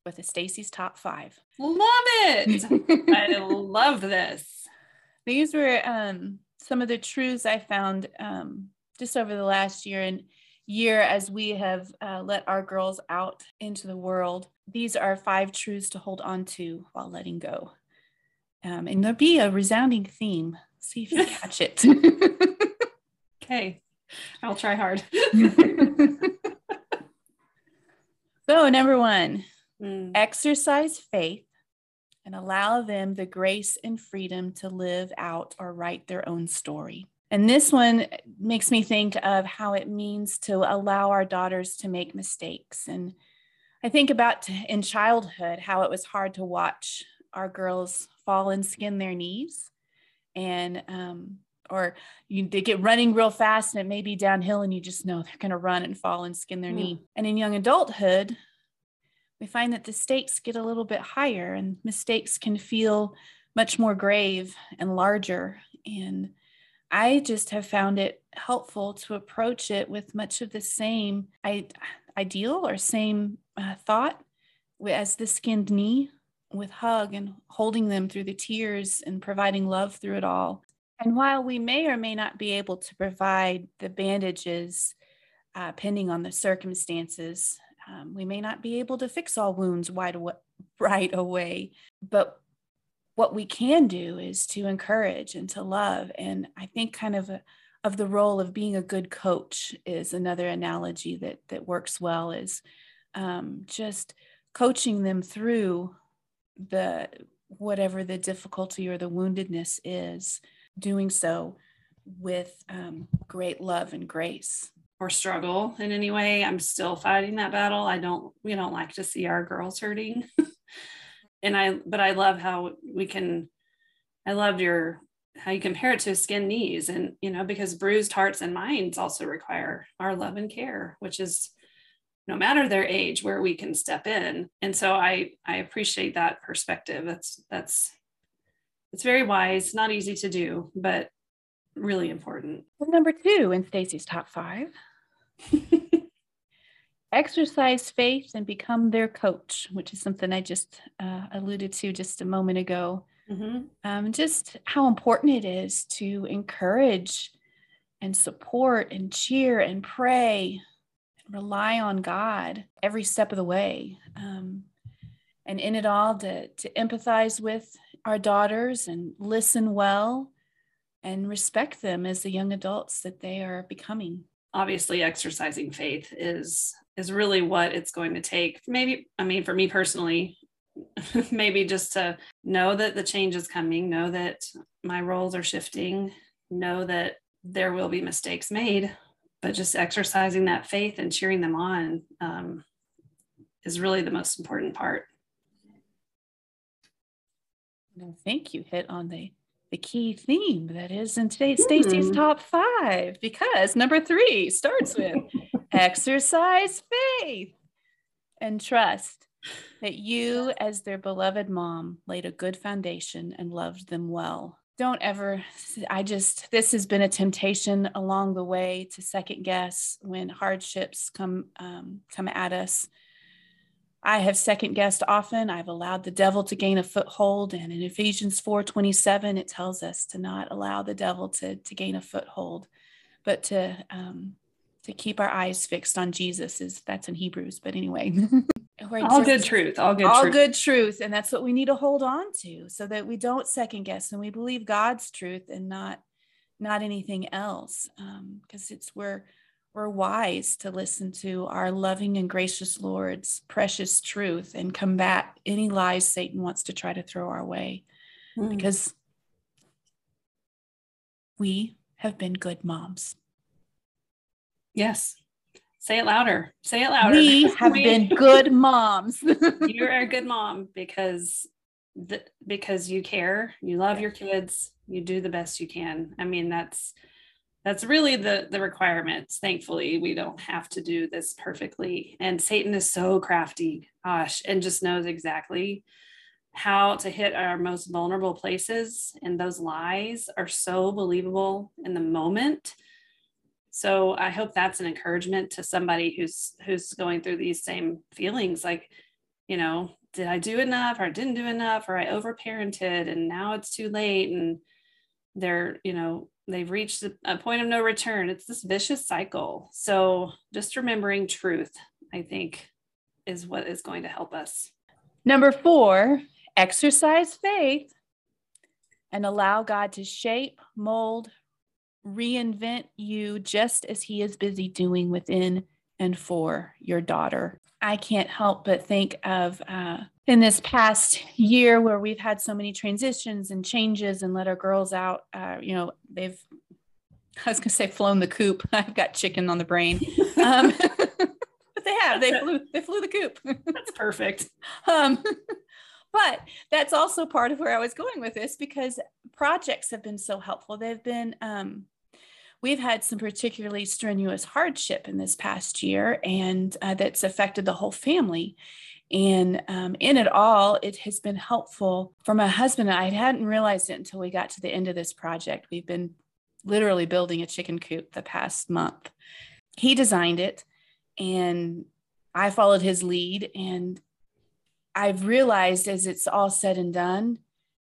with 0.04 0.18
a 0.18 0.22
Stacy's 0.22 0.70
top 0.70 0.98
five. 0.98 1.38
Love 1.58 1.78
it. 1.80 2.64
I 3.14 3.38
love 3.38 4.00
this. 4.00 4.66
These 5.26 5.54
were 5.54 5.80
um, 5.84 6.40
some 6.58 6.82
of 6.82 6.88
the 6.88 6.98
truths 6.98 7.46
I 7.46 7.58
found 7.58 8.08
um, 8.18 8.68
just 8.98 9.16
over 9.16 9.34
the 9.34 9.44
last 9.44 9.86
year 9.86 10.02
and 10.02 10.24
year 10.66 11.00
as 11.00 11.30
we 11.30 11.50
have 11.50 11.92
uh, 12.02 12.22
let 12.22 12.44
our 12.48 12.62
girls 12.62 13.00
out 13.08 13.42
into 13.60 13.86
the 13.86 13.96
world 13.96 14.48
these 14.66 14.96
are 14.96 15.16
five 15.16 15.52
truths 15.52 15.90
to 15.90 15.98
hold 15.98 16.20
on 16.20 16.44
to 16.44 16.86
while 16.92 17.10
letting 17.10 17.38
go. 17.38 17.72
Um, 18.62 18.86
and 18.88 19.04
there'll 19.04 19.16
be 19.16 19.38
a 19.38 19.50
resounding 19.50 20.04
theme. 20.04 20.56
See 20.80 21.02
if 21.02 21.12
you 21.12 21.26
catch 21.40 21.60
it. 21.60 21.84
okay, 23.42 23.82
I'll 24.42 24.54
try 24.54 24.74
hard. 24.74 25.02
so, 28.48 28.68
number 28.70 28.96
one, 28.98 29.44
mm. 29.84 30.10
exercise 30.14 30.98
faith 30.98 31.44
and 32.24 32.34
allow 32.34 32.82
them 32.82 33.14
the 33.14 33.26
grace 33.26 33.76
and 33.84 34.00
freedom 34.00 34.52
to 34.52 34.68
live 34.68 35.12
out 35.18 35.54
or 35.58 35.72
write 35.72 36.06
their 36.06 36.26
own 36.28 36.48
story. 36.48 37.06
And 37.30 37.48
this 37.48 37.72
one 37.72 38.06
makes 38.38 38.70
me 38.70 38.82
think 38.82 39.16
of 39.22 39.44
how 39.44 39.74
it 39.74 39.88
means 39.88 40.38
to 40.40 40.58
allow 40.58 41.10
our 41.10 41.24
daughters 41.24 41.76
to 41.78 41.88
make 41.88 42.14
mistakes 42.14 42.88
and 42.88 43.14
I 43.84 43.90
think 43.90 44.08
about 44.08 44.48
in 44.48 44.80
childhood 44.80 45.58
how 45.58 45.82
it 45.82 45.90
was 45.90 46.06
hard 46.06 46.34
to 46.34 46.44
watch 46.44 47.04
our 47.34 47.50
girls 47.50 48.08
fall 48.24 48.48
and 48.48 48.64
skin 48.64 48.96
their 48.96 49.14
knees 49.14 49.70
and 50.34 50.82
um, 50.88 51.36
or 51.68 51.94
you 52.26 52.48
they 52.48 52.62
get 52.62 52.80
running 52.80 53.12
real 53.12 53.30
fast 53.30 53.74
and 53.74 53.82
it 53.82 53.88
may 53.88 54.00
be 54.00 54.16
downhill 54.16 54.62
and 54.62 54.72
you 54.72 54.80
just 54.80 55.04
know 55.04 55.22
they're 55.22 55.32
going 55.38 55.50
to 55.50 55.58
run 55.58 55.82
and 55.82 55.98
fall 55.98 56.24
and 56.24 56.34
skin 56.34 56.62
their 56.62 56.72
mm. 56.72 56.76
knee 56.76 57.00
and 57.14 57.26
in 57.26 57.36
young 57.36 57.54
adulthood 57.56 58.34
we 59.44 59.48
find 59.48 59.74
that 59.74 59.84
the 59.84 59.92
stakes 59.92 60.40
get 60.40 60.56
a 60.56 60.62
little 60.62 60.86
bit 60.86 61.00
higher 61.00 61.52
and 61.52 61.76
mistakes 61.84 62.38
can 62.38 62.56
feel 62.56 63.14
much 63.54 63.78
more 63.78 63.94
grave 63.94 64.56
and 64.78 64.96
larger 64.96 65.60
and 65.84 66.30
i 66.90 67.20
just 67.20 67.50
have 67.50 67.66
found 67.66 67.98
it 67.98 68.22
helpful 68.32 68.94
to 68.94 69.12
approach 69.12 69.70
it 69.70 69.90
with 69.90 70.14
much 70.14 70.40
of 70.40 70.48
the 70.50 70.62
same 70.62 71.26
ideal 72.16 72.66
or 72.66 72.78
same 72.78 73.36
uh, 73.58 73.74
thought 73.84 74.18
as 74.88 75.16
the 75.16 75.26
skinned 75.26 75.70
knee 75.70 76.10
with 76.50 76.70
hug 76.70 77.12
and 77.12 77.34
holding 77.48 77.88
them 77.88 78.08
through 78.08 78.24
the 78.24 78.32
tears 78.32 79.02
and 79.04 79.20
providing 79.20 79.68
love 79.68 79.94
through 79.96 80.16
it 80.16 80.24
all. 80.24 80.62
And 81.04 81.16
while 81.16 81.42
we 81.42 81.58
may 81.58 81.86
or 81.88 81.98
may 81.98 82.14
not 82.14 82.38
be 82.38 82.52
able 82.52 82.78
to 82.78 82.96
provide 82.96 83.68
the 83.78 83.90
bandages, 83.90 84.94
uh, 85.54 85.72
pending 85.72 86.10
on 86.10 86.22
the 86.22 86.32
circumstances, 86.32 87.58
um, 87.88 88.14
we 88.14 88.24
may 88.24 88.40
not 88.40 88.62
be 88.62 88.78
able 88.78 88.98
to 88.98 89.08
fix 89.08 89.36
all 89.36 89.54
wounds 89.54 89.90
right 89.90 90.14
away, 90.14 90.34
right 90.78 91.14
away. 91.14 91.72
But 92.02 92.40
what 93.14 93.34
we 93.34 93.46
can 93.46 93.86
do 93.86 94.18
is 94.18 94.46
to 94.48 94.66
encourage 94.66 95.34
and 95.34 95.48
to 95.50 95.62
love. 95.62 96.10
And 96.18 96.48
I 96.56 96.66
think 96.66 96.92
kind 96.92 97.14
of 97.14 97.30
a, 97.30 97.42
of 97.84 97.96
the 97.96 98.06
role 98.06 98.40
of 98.40 98.54
being 98.54 98.76
a 98.76 98.82
good 98.82 99.10
coach 99.10 99.74
is 99.84 100.14
another 100.14 100.48
analogy 100.48 101.16
that 101.18 101.40
that 101.48 101.68
works 101.68 102.00
well 102.00 102.32
is 102.32 102.62
um, 103.14 103.62
just 103.66 104.14
coaching 104.54 105.02
them 105.02 105.22
through 105.22 105.94
the 106.70 107.08
whatever 107.48 108.02
the 108.02 108.18
difficulty 108.18 108.88
or 108.88 108.96
the 108.96 109.10
woundedness 109.10 109.80
is 109.84 110.40
doing 110.78 111.10
so 111.10 111.56
with 112.18 112.64
um, 112.68 113.06
great 113.28 113.60
love 113.60 113.92
and 113.92 114.08
grace 114.08 114.70
or 115.00 115.10
struggle 115.10 115.74
in 115.78 115.92
any 115.92 116.10
way 116.10 116.44
i'm 116.44 116.58
still 116.58 116.96
fighting 116.96 117.36
that 117.36 117.52
battle. 117.52 117.84
I 117.84 117.98
don't 117.98 118.32
we 118.42 118.54
don't 118.54 118.72
like 118.72 118.92
to 118.94 119.04
see 119.04 119.26
our 119.26 119.44
girls 119.44 119.80
hurting. 119.80 120.24
And 121.42 121.54
i 121.54 121.74
but 121.74 122.00
i 122.00 122.12
love 122.12 122.38
how 122.38 122.70
we 122.82 123.04
can 123.04 123.50
i 124.26 124.32
loved 124.32 124.62
your 124.62 125.02
how 125.36 125.50
you 125.50 125.60
compare 125.60 125.92
it 125.92 126.00
to 126.00 126.16
skin 126.16 126.48
knees 126.48 126.88
and 126.88 127.16
you 127.20 127.30
know 127.30 127.44
because 127.44 127.74
bruised 127.74 128.14
hearts 128.14 128.40
and 128.40 128.54
minds 128.54 128.96
also 128.96 129.26
require 129.26 129.86
our 130.00 130.16
love 130.16 130.38
and 130.38 130.50
care 130.50 130.96
which 131.00 131.20
is 131.20 131.50
no 132.26 132.36
matter 132.36 132.66
their 132.66 132.86
age 132.86 133.22
where 133.22 133.42
we 133.42 133.54
can 133.54 133.74
step 133.74 134.06
in. 134.06 134.48
And 134.62 134.74
so 134.74 134.94
i 134.94 135.32
i 135.46 135.56
appreciate 135.56 136.14
that 136.14 136.42
perspective. 136.42 137.04
That's 137.04 137.42
that's 137.50 137.90
it's 138.92 139.02
very 139.02 139.24
wise 139.24 139.74
not 139.74 139.90
easy 139.90 140.14
to 140.14 140.28
do 140.28 140.70
but 140.74 141.10
really 141.76 142.10
important 142.10 142.64
number 142.80 143.12
two 143.12 143.52
in 143.52 143.66
stacy's 143.66 144.04
top 144.04 144.28
five 144.28 144.68
exercise 147.12 147.90
faith 147.90 148.32
and 148.34 148.46
become 148.46 148.90
their 148.90 149.08
coach 149.08 149.68
which 149.72 149.92
is 149.92 150.00
something 150.00 150.32
i 150.32 150.40
just 150.40 150.80
uh, 151.00 151.22
alluded 151.32 151.72
to 151.72 151.92
just 151.92 152.20
a 152.20 152.24
moment 152.24 152.58
ago 152.58 153.04
mm-hmm. 153.30 153.62
um, 153.84 154.12
just 154.12 154.56
how 154.64 154.88
important 154.88 155.32
it 155.32 155.44
is 155.44 155.84
to 155.84 156.26
encourage 156.28 157.30
and 158.04 158.14
support 158.14 158.92
and 158.92 159.10
cheer 159.10 159.60
and 159.60 159.82
pray 159.82 160.60
and 161.24 161.34
rely 161.34 161.80
on 161.80 162.02
God 162.02 162.64
every 162.82 163.02
step 163.02 163.32
of 163.32 163.36
the 163.36 163.44
way. 163.44 163.96
Um, 164.14 164.64
and 165.46 165.58
in 165.58 165.74
it 165.74 165.86
all, 165.86 166.14
to, 166.18 166.48
to 166.48 166.70
empathize 166.74 167.40
with 167.40 167.74
our 168.04 168.18
daughters 168.18 168.88
and 168.88 169.14
listen 169.18 169.72
well 169.72 170.30
and 171.04 171.28
respect 171.28 171.82
them 171.82 172.06
as 172.06 172.22
the 172.22 172.30
young 172.30 172.52
adults 172.52 173.02
that 173.02 173.20
they 173.20 173.42
are 173.42 173.66
becoming. 173.68 174.24
Obviously, 174.54 175.02
exercising 175.02 175.70
faith 175.70 176.12
is 176.16 176.74
is 176.96 177.12
really 177.12 177.42
what 177.42 177.74
it's 177.74 177.90
going 177.90 178.14
to 178.14 178.20
take. 178.20 178.60
Maybe, 178.66 179.08
I 179.18 179.24
mean, 179.24 179.44
for 179.44 179.52
me 179.52 179.68
personally, 179.68 180.38
maybe 181.30 181.64
just 181.64 181.92
to 181.94 182.16
know 182.44 182.74
that 182.76 182.94
the 182.94 183.02
change 183.02 183.34
is 183.34 183.48
coming, 183.48 183.90
know 183.90 184.10
that 184.10 184.44
my 184.84 185.00
roles 185.00 185.34
are 185.34 185.42
shifting, 185.42 186.12
know 186.50 186.84
that 186.84 187.16
there 187.42 187.72
will 187.72 187.88
be 187.88 188.00
mistakes 188.00 188.50
made, 188.50 188.96
but 189.42 189.54
just 189.54 189.74
exercising 189.74 190.44
that 190.44 190.66
faith 190.66 190.98
and 190.98 191.12
cheering 191.12 191.40
them 191.40 191.56
on 191.56 192.02
um, 192.20 192.64
is 193.64 193.80
really 193.80 194.02
the 194.02 194.10
most 194.10 194.38
important 194.38 194.74
part. 194.74 195.06
I 198.00 198.14
think 198.24 198.54
you 198.54 198.64
hit 198.68 198.88
on 198.88 199.08
the 199.08 199.32
the 199.74 199.78
key 199.78 200.12
theme 200.12 200.68
that 200.68 200.92
is 200.92 201.18
in 201.18 201.28
today 201.28 201.56
Stacy's 201.56 202.06
hmm. 202.06 202.14
top 202.14 202.38
five 202.38 203.16
because 203.20 203.74
number 203.74 203.98
three 203.98 204.48
starts 204.48 204.96
with 204.96 205.16
exercise 205.72 206.80
faith 207.20 207.56
and 208.40 208.60
trust 208.60 209.26
that 209.82 209.94
you, 209.94 210.52
as 210.60 210.82
their 210.82 210.96
beloved 210.96 211.48
mom, 211.48 211.98
laid 212.06 212.24
a 212.24 212.30
good 212.30 212.56
foundation 212.56 213.34
and 213.36 213.50
loved 213.50 213.88
them 213.88 214.08
well. 214.08 214.56
Don't 214.78 215.02
ever, 215.02 215.42
I 215.90 216.04
just, 216.04 216.52
this 216.52 216.70
has 216.70 216.86
been 216.86 217.02
a 217.02 217.08
temptation 217.08 217.90
along 217.96 218.34
the 218.34 218.44
way 218.44 218.88
to 218.94 219.02
second 219.02 219.42
guess 219.42 219.98
when 220.02 220.28
hardships 220.28 221.10
come, 221.10 221.46
um, 221.58 222.02
come 222.14 222.28
at 222.28 222.52
us. 222.52 222.88
I 224.04 224.18
have 224.18 224.36
second 224.36 224.74
guessed 224.74 225.02
often. 225.08 225.48
I've 225.48 225.68
allowed 225.68 226.04
the 226.04 226.10
devil 226.10 226.44
to 226.44 226.54
gain 226.54 226.76
a 226.76 226.82
foothold. 226.82 227.54
And 227.54 227.72
in 227.72 227.82
Ephesians 227.82 228.38
4 228.38 228.62
27, 228.62 229.38
it 229.38 229.48
tells 229.48 229.82
us 229.82 230.04
to 230.06 230.18
not 230.18 230.48
allow 230.50 230.82
the 230.82 230.94
devil 230.94 231.30
to, 231.30 231.56
to 231.56 231.74
gain 231.74 231.96
a 231.96 232.02
foothold, 232.02 232.68
but 233.24 233.44
to, 233.44 233.76
um, 233.90 234.34
to 234.84 234.92
keep 234.92 235.20
our 235.20 235.30
eyes 235.30 235.64
fixed 235.64 235.96
on 235.96 236.12
Jesus 236.12 236.60
is 236.60 236.82
that's 236.82 237.08
in 237.08 237.14
Hebrews, 237.14 237.60
but 237.60 237.74
anyway. 237.74 238.12
all 238.82 239.18
just, 239.18 239.24
good 239.24 239.42
truth 239.42 239.78
all 239.78 239.94
good 239.94 240.06
all 240.06 240.22
truth. 240.22 240.32
good 240.32 240.52
truth 240.52 241.00
and 241.00 241.14
that's 241.14 241.30
what 241.30 241.44
we 241.44 241.52
need 241.52 241.66
to 241.66 241.76
hold 241.76 242.02
on 242.02 242.26
to 242.32 242.68
so 242.68 242.86
that 242.86 243.06
we 243.06 243.16
don't 243.16 243.46
second 243.46 243.84
guess 243.84 244.10
and 244.10 244.20
we 244.20 244.30
believe 244.30 244.66
god's 244.66 245.12
truth 245.12 245.48
and 245.48 245.68
not 245.68 246.02
not 246.58 246.82
anything 246.82 247.32
else 247.32 247.88
because 247.96 248.70
um, 248.70 248.76
it's 248.76 248.94
we're 248.94 249.24
we're 249.74 249.88
wise 249.88 250.56
to 250.56 250.70
listen 250.70 251.10
to 251.10 251.46
our 251.46 251.70
loving 251.70 252.16
and 252.16 252.30
gracious 252.30 252.80
lord's 252.80 253.42
precious 253.48 254.00
truth 254.00 254.52
and 254.54 254.72
combat 254.72 255.38
any 255.44 255.68
lies 255.68 256.06
satan 256.06 256.40
wants 256.40 256.62
to 256.64 256.72
try 256.72 256.92
to 256.92 257.02
throw 257.02 257.28
our 257.28 257.44
way 257.44 257.84
mm. 258.38 258.48
because 258.48 258.94
we 261.38 261.76
have 261.96 262.16
been 262.16 262.34
good 262.34 262.62
moms 262.64 263.16
yes 264.74 265.16
Say 265.84 265.98
it 265.98 266.06
louder. 266.06 266.54
Say 266.62 266.82
it 266.82 266.88
louder. 266.88 267.14
We 267.14 267.42
have 267.58 267.72
we, 267.72 267.84
been 267.84 268.08
good 268.08 268.50
moms. 268.50 269.22
you're 269.68 269.92
a 269.92 270.06
good 270.06 270.24
mom 270.24 270.66
because 270.74 271.46
the, 271.94 272.22
because 272.46 272.90
you 272.90 273.02
care, 273.02 273.54
you 273.60 273.76
love 273.76 274.00
your 274.00 274.10
kids, 274.10 274.72
you 274.88 275.02
do 275.02 275.20
the 275.20 275.28
best 275.28 275.60
you 275.60 275.68
can. 275.68 276.14
I 276.18 276.24
mean, 276.24 276.48
that's 276.48 276.94
that's 277.64 277.84
really 277.84 278.16
the 278.16 278.48
the 278.50 278.60
requirements. 278.60 279.38
Thankfully, 279.38 279.98
we 279.98 280.14
don't 280.14 280.40
have 280.40 280.68
to 280.70 280.82
do 280.82 281.08
this 281.08 281.34
perfectly. 281.34 282.16
And 282.20 282.40
Satan 282.40 282.74
is 282.74 282.90
so 282.90 283.20
crafty, 283.20 283.88
gosh, 284.04 284.42
and 284.46 284.62
just 284.62 284.82
knows 284.82 285.06
exactly 285.06 285.82
how 286.52 286.96
to 286.96 287.10
hit 287.10 287.34
our 287.34 287.58
most 287.58 287.86
vulnerable 287.86 288.34
places. 288.34 289.12
And 289.22 289.40
those 289.40 289.58
lies 289.58 290.28
are 290.36 290.46
so 290.46 290.92
believable 290.92 291.72
in 291.84 291.94
the 291.94 292.00
moment 292.00 292.74
so 293.76 294.16
i 294.18 294.30
hope 294.30 294.54
that's 294.54 294.78
an 294.78 294.86
encouragement 294.86 295.50
to 295.50 295.62
somebody 295.64 296.14
who's 296.16 296.54
who's 296.64 296.92
going 296.92 297.20
through 297.20 297.36
these 297.36 297.64
same 297.64 297.98
feelings 298.14 298.62
like 298.62 298.88
you 299.48 299.56
know 299.56 299.90
did 300.12 300.28
i 300.28 300.38
do 300.38 300.60
enough 300.60 301.00
or 301.00 301.10
didn't 301.10 301.34
do 301.34 301.44
enough 301.44 301.88
or 301.88 301.98
i 301.98 302.06
overparented 302.06 303.10
and 303.10 303.26
now 303.26 303.52
it's 303.54 303.74
too 303.74 303.88
late 303.88 304.30
and 304.30 304.58
they're 305.34 305.78
you 305.84 305.92
know 305.92 306.28
they've 306.46 306.70
reached 306.70 307.04
a 307.24 307.38
point 307.38 307.62
of 307.62 307.68
no 307.68 307.82
return. 307.82 308.28
It's 308.28 308.44
this 308.46 308.62
vicious 308.62 309.06
cycle. 309.06 309.70
So 309.72 310.32
just 310.52 310.76
remembering 310.76 311.26
truth 311.26 311.72
i 312.14 312.22
think 312.22 312.68
is 313.26 313.46
what 313.46 313.66
is 313.66 313.82
going 313.82 314.02
to 314.02 314.08
help 314.08 314.32
us. 314.34 314.70
Number 315.24 315.50
four 315.50 316.20
exercise 316.56 317.34
faith 317.34 317.92
and 319.10 319.26
allow 319.26 319.62
god 319.62 319.92
to 319.92 320.04
shape 320.04 320.60
mold 320.76 321.30
reinvent 322.06 322.84
you 322.96 323.38
just 323.38 323.84
as 323.86 324.02
he 324.02 324.22
is 324.22 324.36
busy 324.36 324.68
doing 324.68 325.10
within 325.10 325.64
and 325.98 326.16
for 326.16 326.74
your 326.78 327.00
daughter. 327.00 327.60
I 327.80 327.96
can't 327.96 328.28
help 328.28 328.64
but 328.64 328.86
think 328.86 329.16
of 329.24 329.60
uh, 329.66 329.98
in 330.26 330.40
this 330.40 330.60
past 330.60 331.22
year 331.38 331.80
where 331.80 331.98
we've 331.98 332.18
had 332.18 332.40
so 332.40 332.54
many 332.54 332.72
transitions 332.72 333.50
and 333.50 333.64
changes 333.64 334.22
and 334.22 334.32
let 334.32 334.48
our 334.48 334.56
girls 334.56 334.92
out. 334.92 335.24
Uh, 335.32 335.58
you 335.60 335.74
know, 335.74 335.92
they've, 336.10 336.38
I 337.44 337.50
was 337.50 337.58
going 337.58 337.64
to 337.64 337.70
say, 337.70 337.88
flown 337.88 338.20
the 338.20 338.26
coop. 338.26 338.66
I've 338.72 338.94
got 338.94 339.14
chicken 339.14 339.50
on 339.50 339.58
the 339.58 339.64
brain. 339.64 340.00
Um, 340.42 340.72
but 340.80 341.84
they 341.84 341.94
have. 342.02 342.20
They 342.20 342.38
flew. 342.38 342.60
They 342.72 342.80
flew 342.80 343.00
the 343.00 343.08
coop. 343.08 343.38
That's 343.44 343.90
perfect. 343.94 344.48
Um, 344.90 345.22
but 346.12 346.40
that's 346.70 346.92
also 346.92 347.26
part 347.26 347.50
of 347.50 347.58
where 347.58 347.74
I 347.74 347.80
was 347.80 347.92
going 347.92 348.20
with 348.20 348.34
this 348.34 348.54
because 348.54 349.00
projects 349.36 349.90
have 349.90 350.00
been 350.00 350.16
so 350.16 350.38
helpful. 350.38 350.76
They've 350.76 351.02
been 351.02 351.34
um, 351.42 351.86
we've 352.62 352.78
had 352.78 353.02
some 353.02 353.18
particularly 353.18 353.84
strenuous 353.84 354.44
hardship 354.44 355.08
in 355.08 355.18
this 355.18 355.34
past 355.34 355.82
year, 355.82 356.20
and 356.22 356.74
uh, 356.80 356.94
that's 356.94 357.24
affected 357.24 357.64
the 357.64 357.74
whole 357.74 357.92
family. 357.92 358.56
And 359.12 359.62
um, 359.68 359.96
in 360.00 360.16
it 360.16 360.28
all, 360.28 360.78
it 360.82 360.96
has 360.98 361.20
been 361.20 361.36
helpful 361.36 362.14
for 362.24 362.34
my 362.34 362.48
husband. 362.48 362.90
I 362.90 363.10
hadn't 363.10 363.46
realized 363.46 363.90
it 363.90 363.98
until 363.98 364.20
we 364.20 364.30
got 364.30 364.50
to 364.50 364.60
the 364.60 364.70
end 364.70 364.88
of 364.88 364.94
this 364.94 365.12
project. 365.12 365.68
We've 365.70 365.86
been 365.86 366.14
literally 366.64 367.06
building 367.06 367.42
a 367.42 367.46
chicken 367.46 367.78
coop 367.78 368.12
the 368.12 368.22
past 368.22 368.70
month. 368.70 369.10
He 369.76 369.94
designed 369.94 370.40
it, 370.40 370.64
and 371.18 371.84
I 372.34 372.50
followed 372.50 372.82
his 372.82 373.02
lead. 373.02 373.50
And 373.54 374.00
I've 374.94 375.26
realized 375.26 375.86
as 375.86 376.06
it's 376.06 376.26
all 376.26 376.50
said 376.50 376.78
and 376.78 376.92
done, 376.92 377.38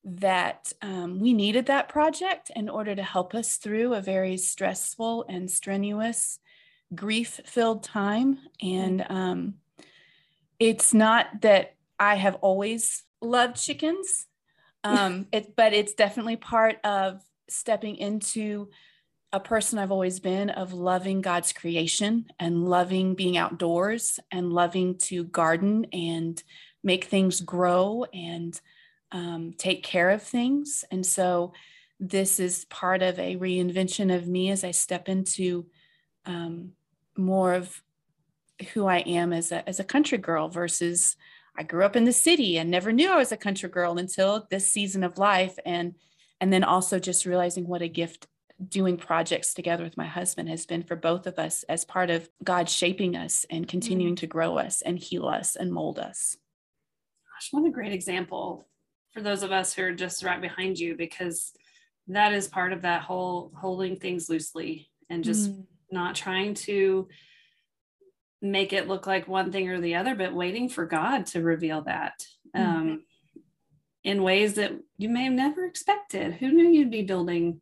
that 0.04 0.74
um, 0.82 1.20
we 1.20 1.34
needed 1.34 1.68
that 1.68 1.90
project 1.90 2.50
in 2.56 2.70
order 2.70 2.96
to 2.96 3.04
help 3.04 3.36
us 3.36 3.58
through 3.58 3.94
a 3.94 4.02
very 4.02 4.38
stressful 4.38 5.26
and 5.30 5.52
strenuous, 5.52 6.40
grief 6.96 7.40
filled 7.46 7.84
time. 7.84 8.40
And 8.62 9.06
um, 9.10 9.54
it's 10.62 10.94
not 10.94 11.42
that 11.42 11.74
I 12.00 12.16
have 12.16 12.36
always 12.36 13.04
loved 13.20 13.60
chickens, 13.62 14.28
Um, 14.84 15.26
it, 15.34 15.56
but 15.56 15.74
it's 15.74 15.94
definitely 15.94 16.36
part 16.36 16.78
of 16.84 17.24
stepping 17.50 17.96
into 17.98 18.70
a 19.34 19.40
person 19.40 19.80
I've 19.80 19.92
always 19.92 20.20
been 20.20 20.52
of 20.52 20.72
loving 20.72 21.22
God's 21.22 21.52
creation 21.52 22.28
and 22.40 22.70
loving 22.70 23.16
being 23.16 23.38
outdoors 23.38 24.20
and 24.30 24.54
loving 24.54 25.00
to 25.10 25.24
garden 25.24 25.88
and 25.92 26.42
make 26.84 27.06
things 27.06 27.42
grow 27.42 28.06
and 28.14 28.60
um, 29.12 29.56
take 29.58 29.82
care 29.84 30.12
of 30.12 30.22
things. 30.22 30.86
And 30.92 31.04
so 31.04 31.54
this 32.00 32.40
is 32.40 32.66
part 32.66 33.02
of 33.02 33.18
a 33.18 33.36
reinvention 33.36 34.14
of 34.16 34.28
me 34.28 34.52
as 34.52 34.64
I 34.64 34.72
step 34.72 35.10
into 35.10 35.66
um, 36.26 36.74
more 37.18 37.54
of 37.54 37.82
who 38.70 38.88
I 38.88 39.00
am 39.00 39.34
as 39.34 39.52
a, 39.52 39.68
as 39.68 39.80
a 39.80 39.84
country 39.84 40.18
girl 40.18 40.50
versus 40.50 41.16
I 41.58 41.64
grew 41.64 41.84
up 41.84 41.96
in 41.96 42.06
the 42.06 42.14
city 42.14 42.58
and 42.58 42.70
never 42.70 42.92
knew 42.92 43.12
I 43.12 43.18
was 43.18 43.32
a 43.32 43.38
country 43.38 43.70
girl 43.70 43.98
until 43.98 44.48
this 44.50 44.72
season 44.72 45.04
of 45.04 45.18
life. 45.18 45.58
And, 45.66 45.96
and 46.40 46.52
then 46.52 46.64
also 46.64 47.00
just 47.00 47.26
realizing 47.26 47.68
what 47.68 47.82
a 47.82 47.88
gift 47.88 48.28
doing 48.68 48.98
projects 48.98 49.54
together 49.54 49.84
with 49.84 49.98
my 49.98 50.06
husband 50.06 50.48
has 50.50 50.66
been 50.66 50.84
for 50.84 50.96
both 50.96 51.28
of 51.28 51.40
us 51.40 51.64
as 51.64 51.84
part 51.84 52.10
of 52.10 52.30
God 52.44 52.70
shaping 52.70 53.16
us 53.16 53.46
and 53.50 53.68
continuing 53.68 54.16
mm. 54.16 54.20
to 54.20 54.28
grow 54.28 54.58
us 54.58 54.82
and 54.82 55.00
heal 55.00 55.28
us 55.28 55.56
and 55.56 55.72
mold 55.72 56.00
us. 56.00 56.38
Gosh, 57.34 57.50
what 57.52 57.68
a 57.68 57.72
great 57.72 57.92
example 57.92 58.68
for 59.14 59.22
those 59.22 59.44
of 59.44 59.52
us 59.52 59.74
who 59.74 59.84
are 59.84 59.92
just 59.92 60.24
right 60.24 60.40
behind 60.40 60.80
you, 60.80 60.96
because 60.96 61.52
that 62.08 62.34
is 62.34 62.48
part 62.48 62.72
of 62.72 62.84
that 62.84 63.02
whole 63.02 63.52
holding 63.56 63.98
things 63.98 64.30
loosely 64.30 64.90
and 65.10 65.24
just 65.24 65.52
mm. 65.52 65.66
not 65.92 66.16
trying 66.16 66.54
to 66.54 67.08
make 68.42 68.74
it 68.74 68.88
look 68.88 69.06
like 69.06 69.28
one 69.28 69.52
thing 69.52 69.70
or 69.70 69.80
the 69.80 69.96
other, 69.96 70.16
but 70.16 70.34
waiting 70.34 70.70
for 70.70 70.86
God 70.86 71.26
to 71.28 71.42
reveal 71.42 71.82
that. 71.84 72.26
Mm. 72.56 72.68
Um, 72.68 73.04
in 74.04 74.24
ways 74.24 74.56
that 74.56 74.72
you 74.98 75.10
may 75.10 75.26
have 75.26 75.34
never 75.34 75.66
expected. 75.66 76.34
Who 76.34 76.52
knew 76.52 76.70
you'd 76.70 76.92
be 76.92 77.04
building 77.04 77.62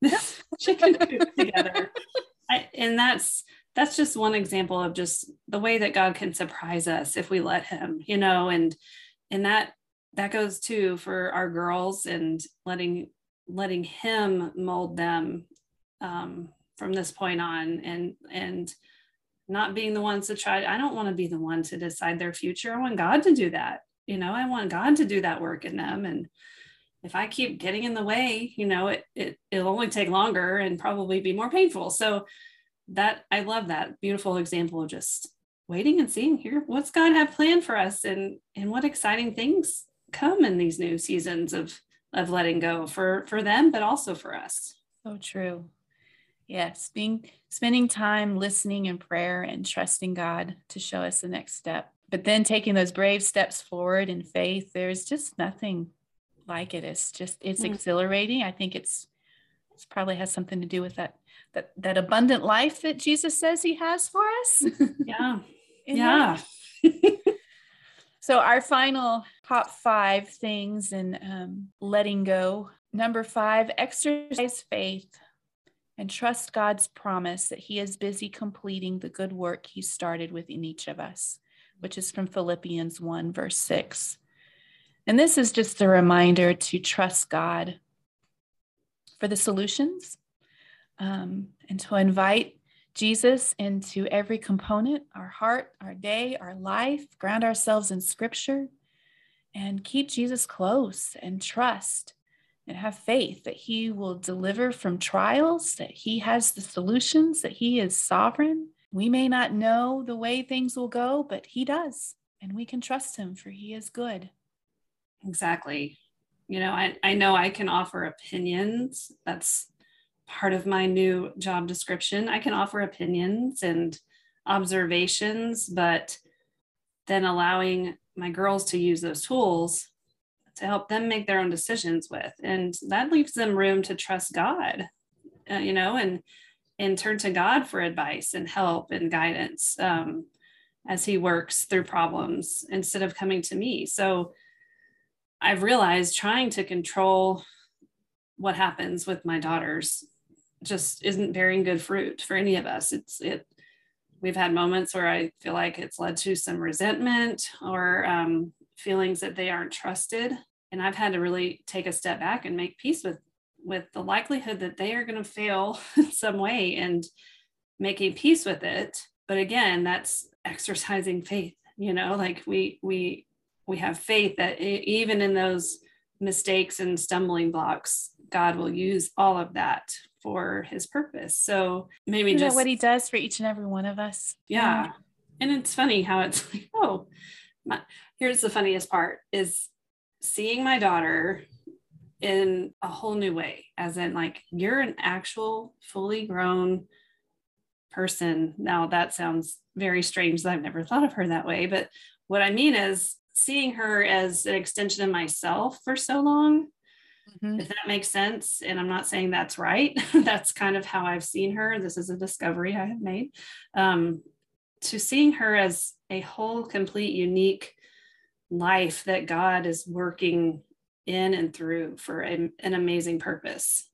this 0.00 0.42
chicken 0.60 0.94
coop 0.94 1.34
together. 1.36 1.90
I, 2.50 2.68
and 2.74 2.98
that's 2.98 3.44
that's 3.74 3.96
just 3.96 4.16
one 4.16 4.34
example 4.34 4.80
of 4.80 4.92
just 4.92 5.30
the 5.48 5.58
way 5.58 5.78
that 5.78 5.94
God 5.94 6.14
can 6.14 6.34
surprise 6.34 6.86
us 6.86 7.16
if 7.16 7.30
we 7.30 7.40
let 7.40 7.64
him, 7.64 8.00
you 8.04 8.18
know, 8.18 8.48
and 8.48 8.76
and 9.30 9.46
that 9.46 9.72
that 10.14 10.30
goes 10.30 10.60
too 10.60 10.98
for 10.98 11.32
our 11.32 11.48
girls 11.48 12.04
and 12.04 12.40
letting 12.66 13.08
letting 13.48 13.84
him 13.84 14.52
mold 14.54 14.96
them 14.96 15.46
um, 16.00 16.50
from 16.76 16.92
this 16.92 17.10
point 17.10 17.40
on 17.40 17.80
and 17.80 18.14
and 18.30 18.74
not 19.52 19.74
being 19.74 19.94
the 19.94 20.00
ones 20.00 20.26
to 20.26 20.34
try 20.34 20.64
i 20.64 20.76
don't 20.76 20.94
want 20.94 21.08
to 21.08 21.14
be 21.14 21.26
the 21.26 21.38
one 21.38 21.62
to 21.62 21.76
decide 21.76 22.18
their 22.18 22.32
future 22.32 22.74
i 22.74 22.80
want 22.80 22.96
god 22.96 23.22
to 23.22 23.32
do 23.34 23.50
that 23.50 23.80
you 24.06 24.18
know 24.18 24.32
i 24.32 24.48
want 24.48 24.70
god 24.70 24.96
to 24.96 25.04
do 25.04 25.20
that 25.20 25.40
work 25.40 25.64
in 25.64 25.76
them 25.76 26.04
and 26.04 26.28
if 27.02 27.14
I 27.14 27.26
keep 27.26 27.58
getting 27.58 27.84
in 27.84 27.94
the 27.94 28.04
way, 28.04 28.52
you 28.56 28.66
know, 28.66 28.88
it, 28.88 29.04
it 29.14 29.38
it'll 29.50 29.72
only 29.72 29.88
take 29.88 30.08
longer 30.08 30.58
and 30.58 30.78
probably 30.78 31.20
be 31.20 31.32
more 31.32 31.50
painful. 31.50 31.90
So 31.90 32.26
that 32.88 33.24
I 33.30 33.40
love 33.40 33.68
that 33.68 34.00
beautiful 34.00 34.36
example 34.36 34.82
of 34.82 34.90
just 34.90 35.28
waiting 35.68 36.00
and 36.00 36.10
seeing 36.10 36.38
here 36.38 36.62
what's 36.66 36.90
God 36.90 37.12
have 37.12 37.32
planned 37.32 37.64
for 37.64 37.76
us 37.76 38.04
and 38.04 38.38
and 38.56 38.70
what 38.70 38.84
exciting 38.84 39.34
things 39.34 39.84
come 40.12 40.44
in 40.44 40.58
these 40.58 40.78
new 40.78 40.98
seasons 40.98 41.52
of 41.52 41.80
of 42.12 42.30
letting 42.30 42.60
go 42.60 42.86
for 42.86 43.24
for 43.28 43.42
them 43.42 43.70
but 43.70 43.82
also 43.82 44.14
for 44.14 44.36
us. 44.36 44.74
So 45.04 45.16
true. 45.20 45.70
Yes, 46.52 46.90
being 46.92 47.24
spending 47.48 47.88
time 47.88 48.36
listening 48.36 48.84
in 48.84 48.98
prayer 48.98 49.40
and 49.40 49.64
trusting 49.64 50.12
God 50.12 50.56
to 50.68 50.78
show 50.78 51.00
us 51.00 51.22
the 51.22 51.28
next 51.28 51.54
step. 51.54 51.90
But 52.10 52.24
then 52.24 52.44
taking 52.44 52.74
those 52.74 52.92
brave 52.92 53.22
steps 53.22 53.62
forward 53.62 54.10
in 54.10 54.22
faith, 54.22 54.74
there's 54.74 55.06
just 55.06 55.38
nothing 55.38 55.92
like 56.46 56.74
it. 56.74 56.84
It's 56.84 57.10
just 57.10 57.38
it's 57.40 57.62
mm. 57.62 57.72
exhilarating. 57.72 58.42
I 58.42 58.50
think 58.50 58.74
it's 58.74 59.06
it's 59.72 59.86
probably 59.86 60.16
has 60.16 60.30
something 60.30 60.60
to 60.60 60.66
do 60.66 60.82
with 60.82 60.96
that 60.96 61.16
that 61.54 61.72
that 61.78 61.96
abundant 61.96 62.44
life 62.44 62.82
that 62.82 62.98
Jesus 62.98 63.40
says 63.40 63.62
he 63.62 63.76
has 63.76 64.10
for 64.10 64.20
us. 64.42 64.64
Yeah. 65.06 65.38
yeah. 65.86 66.38
so 68.20 68.40
our 68.40 68.60
final 68.60 69.24
top 69.48 69.70
five 69.70 70.28
things 70.28 70.92
in 70.92 71.18
um, 71.22 71.68
letting 71.80 72.24
go. 72.24 72.68
Number 72.92 73.24
five, 73.24 73.70
exercise 73.78 74.62
faith 74.70 75.08
and 75.98 76.08
trust 76.08 76.52
God's 76.52 76.88
promise 76.88 77.48
that 77.48 77.58
He 77.58 77.78
is 77.78 77.96
busy 77.96 78.28
completing 78.28 78.98
the 78.98 79.08
good 79.08 79.32
work 79.32 79.66
He 79.66 79.82
started 79.82 80.32
within 80.32 80.64
each 80.64 80.88
of 80.88 80.98
us, 80.98 81.38
which 81.80 81.98
is 81.98 82.10
from 82.10 82.26
Philippians 82.26 83.00
1, 83.00 83.32
verse 83.32 83.56
6. 83.58 84.18
And 85.06 85.18
this 85.18 85.36
is 85.36 85.52
just 85.52 85.80
a 85.80 85.88
reminder 85.88 86.54
to 86.54 86.78
trust 86.78 87.28
God 87.28 87.80
for 89.18 89.28
the 89.28 89.36
solutions 89.36 90.18
um, 90.98 91.48
and 91.68 91.78
to 91.80 91.96
invite 91.96 92.56
Jesus 92.94 93.54
into 93.58 94.06
every 94.08 94.38
component 94.38 95.04
our 95.14 95.28
heart, 95.28 95.72
our 95.80 95.94
day, 95.94 96.36
our 96.40 96.54
life, 96.54 97.18
ground 97.18 97.42
ourselves 97.42 97.90
in 97.90 98.00
scripture, 98.00 98.68
and 99.54 99.82
keep 99.82 100.08
Jesus 100.08 100.46
close 100.46 101.16
and 101.20 101.40
trust 101.40 102.14
and 102.66 102.76
have 102.76 102.98
faith 102.98 103.44
that 103.44 103.54
He 103.54 103.90
will 103.90 104.14
deliver 104.14 104.72
from 104.72 104.98
trials, 104.98 105.74
that 105.76 105.90
He 105.90 106.20
has 106.20 106.52
the 106.52 106.60
solutions, 106.60 107.42
that 107.42 107.52
He 107.52 107.80
is 107.80 107.96
sovereign. 107.96 108.68
We 108.92 109.08
may 109.08 109.28
not 109.28 109.52
know 109.52 110.02
the 110.06 110.16
way 110.16 110.42
things 110.42 110.76
will 110.76 110.88
go, 110.88 111.26
but 111.28 111.46
He 111.46 111.64
does, 111.64 112.14
and 112.40 112.54
we 112.54 112.64
can 112.64 112.80
trust 112.80 113.16
Him 113.16 113.34
for 113.34 113.50
He 113.50 113.74
is 113.74 113.90
good. 113.90 114.30
Exactly. 115.24 115.98
You 116.48 116.60
know, 116.60 116.72
I, 116.72 116.96
I 117.02 117.14
know 117.14 117.34
I 117.34 117.50
can 117.50 117.68
offer 117.68 118.04
opinions. 118.04 119.10
That's 119.24 119.66
part 120.26 120.52
of 120.52 120.66
my 120.66 120.86
new 120.86 121.32
job 121.38 121.66
description. 121.66 122.28
I 122.28 122.38
can 122.38 122.52
offer 122.52 122.80
opinions 122.80 123.62
and 123.62 123.98
observations, 124.46 125.68
but 125.68 126.18
then 127.06 127.24
allowing 127.24 127.96
my 128.16 128.30
girls 128.30 128.66
to 128.66 128.78
use 128.78 129.00
those 129.00 129.22
tools 129.22 129.88
to 130.56 130.66
help 130.66 130.88
them 130.88 131.08
make 131.08 131.26
their 131.26 131.40
own 131.40 131.50
decisions 131.50 132.08
with. 132.10 132.32
And 132.42 132.74
that 132.88 133.10
leaves 133.10 133.32
them 133.32 133.56
room 133.56 133.82
to 133.82 133.94
trust 133.94 134.32
God, 134.32 134.84
uh, 135.50 135.56
you 135.56 135.72
know, 135.72 135.96
and 135.96 136.20
and 136.78 136.98
turn 136.98 137.18
to 137.18 137.30
God 137.30 137.66
for 137.66 137.80
advice 137.80 138.34
and 138.34 138.48
help 138.48 138.90
and 138.90 139.10
guidance 139.10 139.78
um, 139.78 140.26
as 140.88 141.04
He 141.04 141.16
works 141.18 141.64
through 141.64 141.84
problems 141.84 142.64
instead 142.70 143.02
of 143.02 143.14
coming 143.14 143.42
to 143.42 143.54
me. 143.54 143.86
So 143.86 144.32
I've 145.40 145.62
realized 145.62 146.16
trying 146.16 146.50
to 146.50 146.64
control 146.64 147.44
what 148.36 148.56
happens 148.56 149.06
with 149.06 149.24
my 149.24 149.38
daughters 149.38 150.04
just 150.62 151.04
isn't 151.04 151.32
bearing 151.32 151.62
good 151.64 151.80
fruit 151.80 152.22
for 152.22 152.36
any 152.36 152.56
of 152.56 152.66
us. 152.66 152.92
It's 152.92 153.20
it. 153.20 153.46
We've 154.20 154.36
had 154.36 154.54
moments 154.54 154.94
where 154.94 155.08
I 155.08 155.32
feel 155.40 155.52
like 155.52 155.78
it's 155.78 155.98
led 155.98 156.16
to 156.18 156.36
some 156.36 156.58
resentment 156.58 157.48
or 157.60 158.06
um, 158.06 158.52
feelings 158.76 159.20
that 159.20 159.36
they 159.36 159.50
aren't 159.50 159.72
trusted, 159.72 160.32
and 160.70 160.82
I've 160.82 160.94
had 160.94 161.12
to 161.12 161.20
really 161.20 161.62
take 161.66 161.86
a 161.86 161.92
step 161.92 162.20
back 162.20 162.44
and 162.44 162.56
make 162.56 162.78
peace 162.78 163.04
with 163.04 163.18
with 163.64 163.84
the 163.92 164.02
likelihood 164.02 164.58
that 164.60 164.76
they 164.76 164.92
are 164.94 165.04
going 165.04 165.22
to 165.22 165.28
fail 165.28 165.78
in 165.96 166.10
some 166.10 166.38
way 166.38 166.74
and 166.76 167.04
making 167.78 168.14
peace 168.14 168.44
with 168.44 168.62
it. 168.62 168.98
But 169.28 169.38
again, 169.38 169.84
that's 169.84 170.28
exercising 170.44 171.22
faith. 171.22 171.54
You 171.76 171.94
know, 171.94 172.16
like 172.16 172.42
we 172.46 172.78
we 172.82 173.26
we 173.66 173.78
have 173.78 173.98
faith 173.98 174.36
that 174.36 174.60
even 174.60 175.22
in 175.22 175.34
those 175.34 175.78
mistakes 176.20 176.80
and 176.80 176.98
stumbling 176.98 177.50
blocks, 177.50 178.10
God 178.30 178.56
will 178.56 178.70
use 178.70 179.10
all 179.16 179.38
of 179.38 179.54
that 179.54 179.92
for 180.22 180.62
his 180.70 180.86
purpose. 180.86 181.38
So 181.38 181.88
maybe 182.06 182.30
Isn't 182.30 182.46
just 182.46 182.56
what 182.56 182.66
he 182.66 182.76
does 182.76 183.08
for 183.08 183.16
each 183.16 183.40
and 183.40 183.46
every 183.46 183.66
one 183.66 183.86
of 183.86 183.98
us. 183.98 184.34
Yeah. 184.48 184.84
yeah. 184.84 184.92
And 185.40 185.50
it's 185.50 185.74
funny 185.74 186.02
how 186.02 186.20
it's 186.20 186.44
like, 186.54 186.70
oh, 186.74 187.06
my, 187.64 187.80
here's 188.18 188.40
the 188.40 188.50
funniest 188.50 188.90
part 188.90 189.18
is 189.30 189.68
seeing 190.22 190.64
my 190.64 190.78
daughter 190.78 191.42
in 192.20 192.72
a 192.82 192.88
whole 192.88 193.14
new 193.14 193.34
way, 193.34 193.66
as 193.76 193.96
in 193.96 194.14
like 194.14 194.42
you're 194.50 194.80
an 194.80 194.94
actual 194.98 195.74
fully 195.80 196.26
grown 196.26 196.86
person. 197.90 198.54
Now 198.58 198.86
that 198.88 199.12
sounds 199.12 199.58
very 199.76 200.02
strange 200.02 200.42
that 200.42 200.52
I've 200.52 200.62
never 200.62 200.84
thought 200.84 201.04
of 201.04 201.14
her 201.14 201.28
that 201.28 201.46
way, 201.46 201.66
but 201.66 201.88
what 202.28 202.42
I 202.42 202.50
mean 202.50 202.74
is 202.74 203.16
seeing 203.34 203.74
her 203.74 204.04
as 204.04 204.46
an 204.46 204.54
extension 204.54 205.04
of 205.04 205.10
myself 205.10 205.78
for 205.84 205.96
so 205.96 206.20
long 206.20 206.68
mm-hmm. 207.42 207.60
if 207.60 207.68
that 207.68 207.86
makes 207.86 208.08
sense 208.08 208.62
and 208.64 208.78
i'm 208.78 208.88
not 208.88 209.06
saying 209.06 209.30
that's 209.30 209.58
right 209.58 209.98
that's 210.14 210.52
kind 210.52 210.76
of 210.76 210.84
how 210.84 211.04
i've 211.04 211.24
seen 211.24 211.56
her 211.56 211.78
this 211.78 211.96
is 211.96 212.10
a 212.10 212.16
discovery 212.16 212.74
i 212.74 212.84
have 212.84 213.00
made 213.00 213.30
um, 213.74 214.20
to 214.82 214.98
seeing 214.98 215.32
her 215.32 215.56
as 215.56 215.94
a 216.10 216.20
whole 216.20 216.64
complete 216.64 217.14
unique 217.14 217.74
life 218.50 219.04
that 219.04 219.26
god 219.26 219.66
is 219.66 219.86
working 219.86 220.62
in 221.06 221.34
and 221.34 221.54
through 221.54 221.96
for 221.96 222.22
a, 222.22 222.50
an 222.60 222.74
amazing 222.74 223.18
purpose 223.18 223.88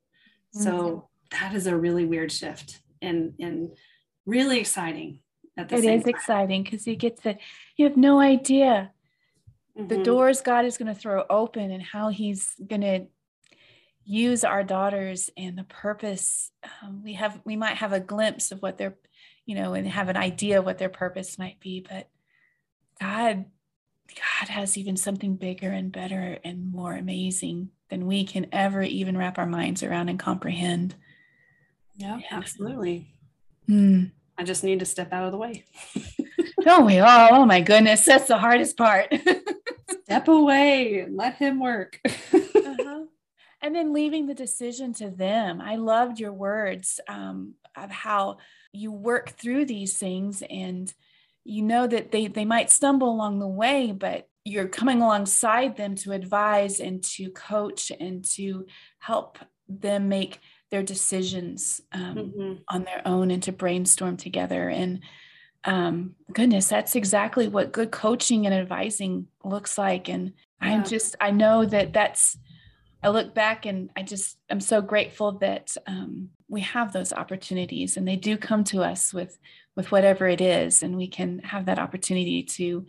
mm-hmm. 0.55 0.65
so 0.65 1.09
that 1.31 1.55
is 1.55 1.67
a 1.67 1.77
really 1.77 2.05
weird 2.05 2.33
shift 2.33 2.81
and 3.01 3.35
and 3.39 3.71
really 4.27 4.59
exciting 4.59 5.21
At 5.57 5.69
the 5.69 5.77
it 5.77 5.85
is 5.85 6.03
time. 6.03 6.11
exciting 6.11 6.63
because 6.63 6.87
you 6.87 6.97
get 6.97 7.23
to 7.23 7.37
you 7.77 7.87
have 7.87 7.97
no 7.97 8.21
idea 8.21 8.93
the 9.87 10.03
doors 10.03 10.41
God 10.41 10.65
is 10.65 10.77
going 10.77 10.93
to 10.93 11.01
throw 11.01 11.25
open 11.31 11.71
and 11.71 11.83
how 11.83 12.09
He's 12.09 12.55
going 12.67 12.81
to 12.81 13.07
use 14.05 14.43
our 14.43 14.65
daughters 14.65 15.31
and 15.37 15.57
the 15.57 15.65
purpose. 15.65 16.51
Um, 16.83 17.03
we 17.05 17.13
have, 17.15 17.41
we 17.45 17.57
might 17.57 17.77
have 17.77 17.93
a 17.93 18.01
glimpse 18.01 18.51
of 18.51 18.61
what 18.61 18.79
their, 18.79 18.97
you 19.49 19.55
know, 19.55 19.73
and 19.73 19.89
have 19.89 20.11
an 20.11 20.17
idea 20.19 20.59
of 20.59 20.67
what 20.67 20.77
their 20.77 20.91
purpose 20.91 21.39
might 21.39 21.59
be, 21.59 21.81
but 21.81 22.11
God, 23.01 23.47
God 24.15 24.49
has 24.51 24.77
even 24.77 24.95
something 24.95 25.37
bigger 25.37 25.71
and 25.71 25.91
better 25.91 26.39
and 26.45 26.71
more 26.71 26.93
amazing 26.93 27.71
than 27.89 28.07
we 28.07 28.25
can 28.25 28.49
ever 28.53 28.83
even 28.83 29.17
wrap 29.17 29.39
our 29.39 29.47
minds 29.47 29.83
around 29.83 30.11
and 30.11 30.19
comprehend. 30.19 30.97
Yeah, 31.97 32.21
absolutely. 32.31 33.09
Mm. 33.67 34.11
I 34.37 34.45
just 34.45 34.65
need 34.65 34.81
to 34.81 34.85
step 34.85 35.15
out 35.15 35.25
of 35.25 35.33
the 35.33 35.39
way. 35.39 35.65
Don't 36.61 36.85
we 36.85 36.99
all? 36.99 37.31
Oh 37.33 37.47
my 37.47 37.63
goodness, 37.63 38.05
that's 38.05 38.29
the 38.29 38.37
hardest 38.37 38.77
part. 38.77 39.11
step 40.05 40.29
away 40.29 41.01
and 41.01 41.17
let 41.17 41.37
him 41.37 41.59
work. 41.59 42.01
uh-huh. 42.05 43.05
And 43.63 43.75
then 43.75 43.95
leaving 43.95 44.27
the 44.27 44.35
decision 44.35 44.93
to 44.95 45.09
them. 45.09 45.63
I 45.63 45.77
loved 45.77 46.21
your 46.21 46.35
words 46.35 47.01
um, 47.09 47.55
of 47.75 47.91
how 47.91 48.37
you 48.73 48.93
work 48.93 49.31
through 49.31 49.65
these 49.65 49.99
things 49.99 50.43
and 50.49 50.93
you 51.45 51.63
know 51.63 51.87
that 51.87 52.11
they, 52.11 52.27
they 52.27 52.45
might 52.45 52.71
stumble 52.71 53.11
along 53.11 53.39
the 53.39 53.49
way, 53.49 53.93
but 53.93 54.29
you're 54.45 54.69
coming 54.69 55.03
alongside 55.03 55.77
them 55.77 55.95
to 55.95 56.13
advise 56.13 56.81
and 56.81 57.03
to 57.03 57.31
coach 57.31 57.91
and 57.99 58.25
to 58.25 58.67
help 58.99 59.39
them 59.69 60.09
make 60.09 60.41
their 60.71 60.83
decisions 60.83 61.81
um, 61.93 62.15
mm-hmm. 62.17 62.53
on 62.69 62.85
their 62.85 63.03
own 63.07 63.31
and 63.31 63.43
to 63.43 63.53
brainstorm 63.53 64.17
together. 64.17 64.69
And 64.69 65.01
um, 65.65 66.15
goodness, 66.33 66.69
that's 66.69 66.97
exactly 66.97 67.49
what 67.49 67.73
good 67.73 67.91
coaching 67.91 68.47
and 68.47 68.55
advising 68.55 69.27
looks 69.45 69.77
like. 69.79 70.09
And 70.09 70.33
yeah. 70.63 70.69
I'm 70.69 70.85
just, 70.85 71.17
I 71.21 71.31
know 71.31 71.65
that 71.65 71.93
that's, 71.93 72.39
I 73.03 73.09
look 73.09 73.35
back 73.35 73.67
and 73.67 73.91
I 73.97 74.03
just, 74.03 74.39
I'm 74.51 74.61
so 74.61 74.81
grateful 74.81 75.33
that 75.39 75.77
um, 75.87 76.31
we 76.49 76.63
have 76.63 76.93
those 76.93 77.13
opportunities 77.13 77.97
and 77.97 78.07
they 78.07 78.17
do 78.17 78.37
come 78.37 78.65
to 78.65 78.83
us 78.83 79.13
with, 79.13 79.39
with 79.77 79.93
whatever 79.93 80.27
it 80.27 80.41
is. 80.41 80.83
And 80.83 80.97
we 80.97 81.07
can 81.07 81.41
have 81.41 81.67
that 81.67 81.79
opportunity 81.79 82.43
to, 82.43 82.87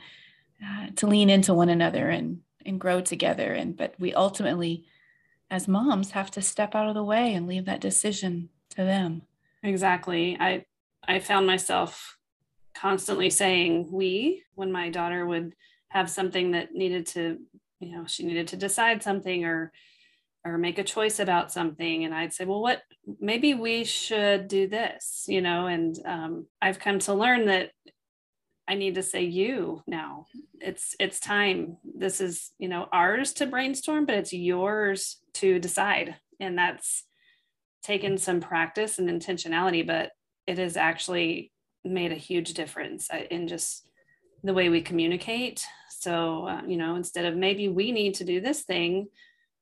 uh, 0.66 0.88
to 0.96 1.08
lean 1.08 1.30
into 1.30 1.54
one 1.54 1.70
another 1.70 2.10
and, 2.10 2.40
and 2.66 2.80
grow 2.80 3.02
together. 3.02 3.54
And, 3.54 3.76
but 3.76 3.96
we 4.00 4.14
ultimately, 4.14 4.86
as 5.52 5.68
moms 5.68 6.12
have 6.12 6.32
to 6.32 6.42
step 6.42 6.76
out 6.76 6.88
of 6.88 6.96
the 6.96 7.04
way 7.04 7.34
and 7.34 7.48
leave 7.48 7.66
that 7.66 7.82
decision 7.82 8.50
to 8.72 8.78
them. 8.78 9.24
Exactly. 9.64 10.38
I 10.40 10.66
I 11.08 11.20
found 11.20 11.48
myself 11.48 12.18
constantly 12.76 13.30
saying 13.30 13.90
we 13.92 14.44
when 14.56 14.72
my 14.72 14.90
daughter 14.90 15.26
would 15.26 15.56
have 15.90 16.10
something 16.10 16.52
that 16.52 16.74
needed 16.74 17.08
to, 17.08 17.40
you 17.80 17.92
know, 17.92 18.06
she 18.06 18.24
needed 18.24 18.48
to 18.50 18.58
decide 18.58 19.02
something 19.02 19.44
or 19.44 19.72
or 20.46 20.58
make 20.58 20.78
a 20.78 20.84
choice 20.84 21.20
about 21.20 21.52
something 21.52 22.06
and 22.06 22.14
i'd 22.14 22.34
say 22.34 22.46
well 22.46 22.62
what 22.62 22.82
maybe 23.20 23.54
we 23.54 23.84
should 23.84 24.48
do 24.48 24.68
this 24.68 25.26
you 25.28 25.42
know 25.42 25.68
and 25.68 26.00
um, 26.06 26.46
i've 26.62 26.80
come 26.80 27.00
to 27.00 27.14
learn 27.14 27.46
that 27.46 27.72
I 28.70 28.76
need 28.76 28.96
to 28.96 29.04
say 29.04 29.24
you 29.24 29.82
now. 29.88 30.28
It's 30.62 30.96
it's 31.00 31.20
time. 31.20 31.78
This 31.84 32.22
is, 32.22 32.52
you 32.60 32.70
know, 32.70 32.88
ours 32.94 33.34
to 33.34 33.48
brainstorm, 33.48 34.06
but 34.06 34.14
it's 34.14 34.32
yours 34.32 35.18
to 35.36 35.58
decide. 35.58 36.18
And 36.40 36.56
that's 36.56 37.04
taken 37.82 38.20
some 38.20 38.42
practice 38.42 39.00
and 39.00 39.10
intentionality, 39.10 39.86
but 39.86 40.12
it 40.46 40.60
has 40.60 40.78
actually 40.78 41.52
made 41.84 42.12
a 42.12 42.16
huge 42.16 42.54
difference 42.54 43.10
uh, 43.12 43.24
in 43.32 43.48
just 43.48 43.88
the 44.44 44.54
way 44.54 44.70
we 44.70 44.82
communicate. 44.82 45.66
So, 45.90 46.48
uh, 46.48 46.62
you 46.68 46.78
know, 46.78 46.96
instead 46.96 47.26
of 47.26 47.36
maybe 47.36 47.70
we 47.70 47.92
need 47.92 48.14
to 48.16 48.24
do 48.24 48.40
this 48.40 48.62
thing, 48.62 49.08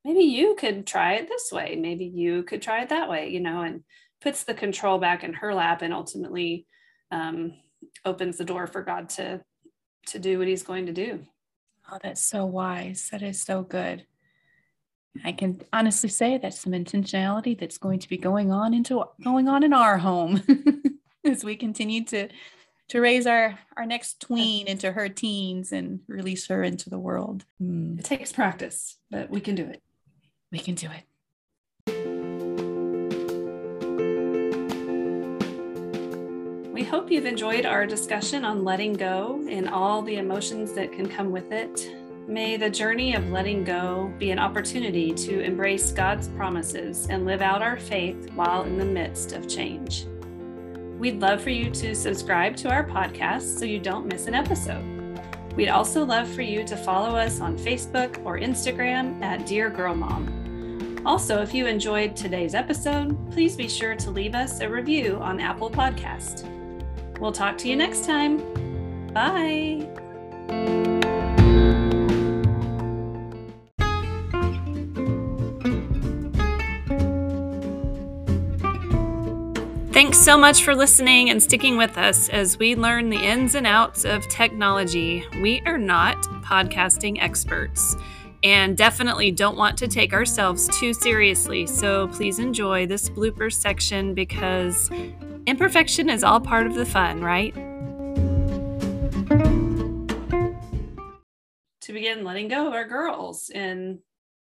maybe 0.04 0.22
you 0.22 0.56
could 0.56 0.86
try 0.86 1.14
it 1.14 1.28
this 1.28 1.52
way. 1.52 1.76
Maybe 1.76 2.06
you 2.06 2.44
could 2.44 2.62
try 2.62 2.82
it 2.82 2.90
that 2.90 3.10
way, 3.10 3.30
you 3.30 3.40
know, 3.40 3.62
and 3.62 3.84
puts 4.22 4.44
the 4.44 4.54
control 4.54 4.98
back 4.98 5.24
in 5.24 5.34
her 5.34 5.54
lap 5.54 5.82
and 5.82 5.94
ultimately 5.94 6.66
um, 7.12 7.54
opens 8.06 8.38
the 8.38 8.46
door 8.46 8.68
for 8.68 8.82
God 8.84 9.10
to 9.10 9.42
to 10.08 10.20
do 10.20 10.40
what 10.40 10.48
he's 10.48 10.64
going 10.64 10.86
to 10.86 10.94
do. 10.94 11.26
Oh, 11.92 11.98
that's 12.02 12.22
so 12.22 12.46
wise. 12.46 13.10
That 13.12 13.22
is 13.22 13.42
so 13.42 13.62
good. 13.62 14.06
I 15.24 15.32
can 15.32 15.62
honestly 15.74 16.10
say 16.10 16.38
that's 16.38 16.60
some 16.60 16.74
intentionality 16.74 17.58
that's 17.58 17.78
going 17.78 18.00
to 18.00 18.10
be 18.10 18.18
going 18.18 18.52
on 18.52 18.74
into 18.74 19.04
going 19.24 19.48
on 19.48 19.64
in 19.64 19.74
our 19.74 19.98
home 19.98 20.42
as 21.26 21.44
we 21.44 21.56
continue 21.56 22.04
to 22.06 22.30
to 22.90 23.02
raise 23.02 23.28
our 23.28 23.58
our 23.76 23.86
next 23.86 24.22
tween 24.22 24.68
into 24.68 24.92
her 24.92 25.10
teens 25.10 25.72
and 25.72 26.00
release 26.08 26.48
her 26.48 26.64
into 26.64 26.90
the 26.90 27.00
world. 27.00 27.46
It 28.00 28.06
takes 28.06 28.32
practice, 28.32 28.98
but 29.10 29.30
we 29.30 29.42
can 29.42 29.56
do 29.56 29.64
it. 29.64 29.82
We 30.52 30.60
can 30.60 30.76
do 30.76 30.88
it. 30.88 31.04
We 36.74 36.84
hope 36.84 37.12
you've 37.12 37.26
enjoyed 37.26 37.66
our 37.66 37.86
discussion 37.86 38.46
on 38.46 38.64
letting 38.64 38.94
go 38.94 39.44
and 39.50 39.68
all 39.68 40.02
the 40.02 40.18
emotions 40.18 40.74
that 40.74 40.92
can 40.92 41.10
come 41.10 41.32
with 41.32 41.52
it. 41.52 41.92
May 42.28 42.56
the 42.58 42.70
journey 42.70 43.16
of 43.16 43.30
letting 43.30 43.64
go 43.64 44.14
be 44.20 44.32
an 44.32 44.40
opportunity 44.40 45.14
to 45.14 45.42
embrace 45.42 45.92
God's 45.92 46.28
promises 46.28 47.08
and 47.10 47.26
live 47.26 47.42
out 47.42 47.62
our 47.62 47.78
faith 47.78 48.30
while 48.36 48.64
in 48.64 48.78
the 48.78 48.86
midst 48.86 49.32
of 49.32 49.48
change. 49.48 50.06
We'd 51.00 51.20
love 51.20 51.42
for 51.42 51.52
you 51.52 51.72
to 51.72 51.96
subscribe 51.96 52.56
to 52.58 52.70
our 52.70 52.86
podcast 52.86 53.58
so 53.58 53.66
you 53.66 53.80
don't 53.80 54.06
miss 54.06 54.28
an 54.28 54.36
episode. 54.36 54.97
We'd 55.58 55.70
also 55.70 56.06
love 56.06 56.30
for 56.30 56.44
you 56.44 56.64
to 56.66 56.78
follow 56.78 57.16
us 57.18 57.42
on 57.42 57.58
Facebook 57.58 58.24
or 58.24 58.38
Instagram 58.38 59.20
at 59.24 59.48
Dear 59.48 59.72
Girl 59.72 59.96
Mom. 59.96 61.02
Also, 61.04 61.42
if 61.42 61.52
you 61.52 61.66
enjoyed 61.66 62.16
today's 62.16 62.54
episode, 62.54 63.32
please 63.32 63.56
be 63.56 63.68
sure 63.68 63.96
to 63.96 64.12
leave 64.12 64.36
us 64.36 64.60
a 64.60 64.70
review 64.70 65.18
on 65.20 65.40
Apple 65.40 65.72
Podcast. 65.72 66.48
We'll 67.20 67.32
talk 67.32 67.58
to 67.58 67.68
you 67.68 67.76
next 67.76 68.06
time. 68.06 68.38
Bye. 69.14 70.87
Thanks 79.98 80.20
so 80.20 80.38
much 80.38 80.62
for 80.62 80.76
listening 80.76 81.32
and 81.32 81.42
sticking 81.42 81.76
with 81.76 81.98
us 81.98 82.30
as 82.30 82.60
we 82.60 82.76
learn 82.76 83.10
the 83.10 83.18
ins 83.18 83.56
and 83.56 83.66
outs 83.66 84.06
of 84.06 84.28
technology. 84.28 85.26
We 85.42 85.60
are 85.62 85.80
not 85.80 86.22
podcasting 86.44 87.18
experts 87.20 87.96
and 88.44 88.78
definitely 88.78 89.32
don't 89.32 89.58
want 89.58 89.76
to 89.80 89.88
take 89.88 90.14
ourselves 90.14 90.70
too 90.80 90.94
seriously. 90.94 91.66
So 91.66 92.10
please 92.10 92.38
enjoy 92.38 92.86
this 92.86 93.10
blooper 93.10 93.52
section 93.52 94.14
because 94.14 94.92
Imperfection 95.48 96.12
is 96.12 96.24
all 96.24 96.42
part 96.42 96.68
of 96.68 96.76
the 96.76 96.86
fun, 96.86 97.22
right? 97.22 97.56
To 101.82 101.92
begin 101.92 102.24
letting 102.24 102.50
go 102.50 102.68
of 102.68 102.74
our 102.74 102.88
girls 102.88 103.50
in 103.50 104.02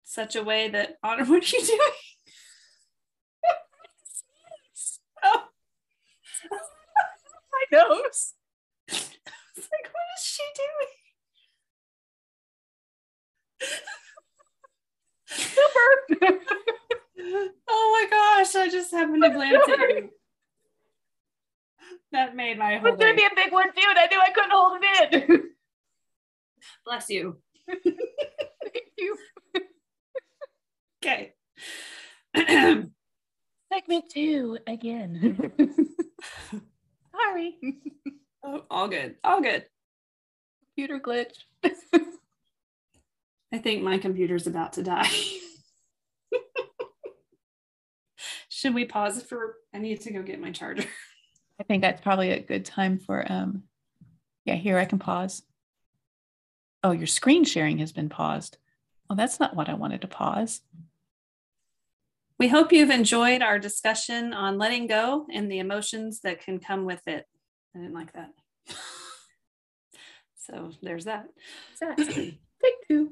such 0.04 0.36
a 0.36 0.44
way 0.44 0.70
that 0.70 1.00
Honor, 1.02 1.26
what 1.26 1.42
are 1.42 1.58
you 1.58 1.66
doing? 1.66 1.80
oh. 5.24 5.44
My 6.52 7.78
nose. 7.78 8.34
Like, 8.92 9.90
what 9.92 10.08
is 10.18 10.24
she 10.24 10.44
doing? 10.56 10.94
Super. 15.28 15.88
oh 17.68 17.92
my 17.92 18.08
gosh, 18.10 18.56
I 18.56 18.70
just 18.70 18.92
happened 18.92 19.24
to 19.24 19.30
glance 19.30 19.68
at 19.68 19.80
you 19.80 20.10
that 22.12 22.36
made 22.36 22.58
my 22.58 22.78
whole. 22.78 22.90
It's 22.90 23.00
gonna 23.00 23.16
be 23.16 23.26
a 23.26 23.36
big 23.36 23.52
one, 23.52 23.68
dude. 23.76 23.86
I 23.86 24.08
knew 24.08 24.20
I 24.20 24.32
couldn't 24.32 24.52
hold 24.52 24.80
it 24.82 25.30
in. 25.30 25.44
Bless 26.86 27.10
you. 27.10 27.38
Thank 27.68 27.86
you. 28.98 29.18
Okay. 31.04 31.34
Segment 33.74 34.06
two 34.12 34.58
again. 34.68 35.52
Sorry. 37.12 37.58
Oh, 38.42 38.64
all 38.72 38.88
good. 38.88 39.18
All 39.22 39.42
good. 39.42 39.66
Computer 40.70 40.98
glitch. 40.98 41.34
I 43.54 43.58
think 43.58 43.84
my 43.84 43.98
computer's 43.98 44.48
about 44.48 44.72
to 44.74 44.84
die. 44.84 45.12
Should 48.50 48.74
we 48.74 48.86
pause 48.86 49.22
for? 49.22 49.56
I 49.74 49.80
need 49.80 50.00
to 50.02 50.14
go 50.14 50.22
get 50.22 50.40
my 50.40 50.52
charger. 50.52 50.86
I 51.60 51.64
think 51.64 51.82
that's 51.82 52.00
probably 52.00 52.32
a 52.32 52.40
good 52.40 52.64
time 52.64 52.98
for 52.98 53.30
um 53.30 53.64
yeah, 54.46 54.56
here 54.56 54.78
I 54.78 54.86
can 54.86 55.00
pause. 55.00 55.44
Oh, 56.82 56.92
your 56.92 57.08
screen 57.08 57.44
sharing 57.44 57.80
has 57.80 57.92
been 57.92 58.08
paused. 58.08 58.58
Oh, 59.10 59.16
that's 59.16 59.40
not 59.40 59.56
what 59.56 59.68
I 59.68 59.74
wanted 59.74 60.02
to 60.02 60.08
pause. 60.08 60.62
We 62.40 62.48
hope 62.48 62.72
you've 62.72 62.90
enjoyed 62.90 63.42
our 63.42 63.60
discussion 63.60 64.34
on 64.34 64.58
letting 64.58 64.88
go 64.88 65.26
and 65.32 65.52
the 65.52 65.60
emotions 65.60 66.22
that 66.22 66.42
can 66.42 66.60
come 66.60 66.86
with 66.86 67.06
it. 67.06 67.26
I 67.76 67.80
didn't 67.80 67.94
like 67.94 68.14
that. 68.14 68.30
so 70.38 70.72
there's 70.82 71.04
that. 71.04 71.26
Take 72.64 72.88
two. 72.88 73.12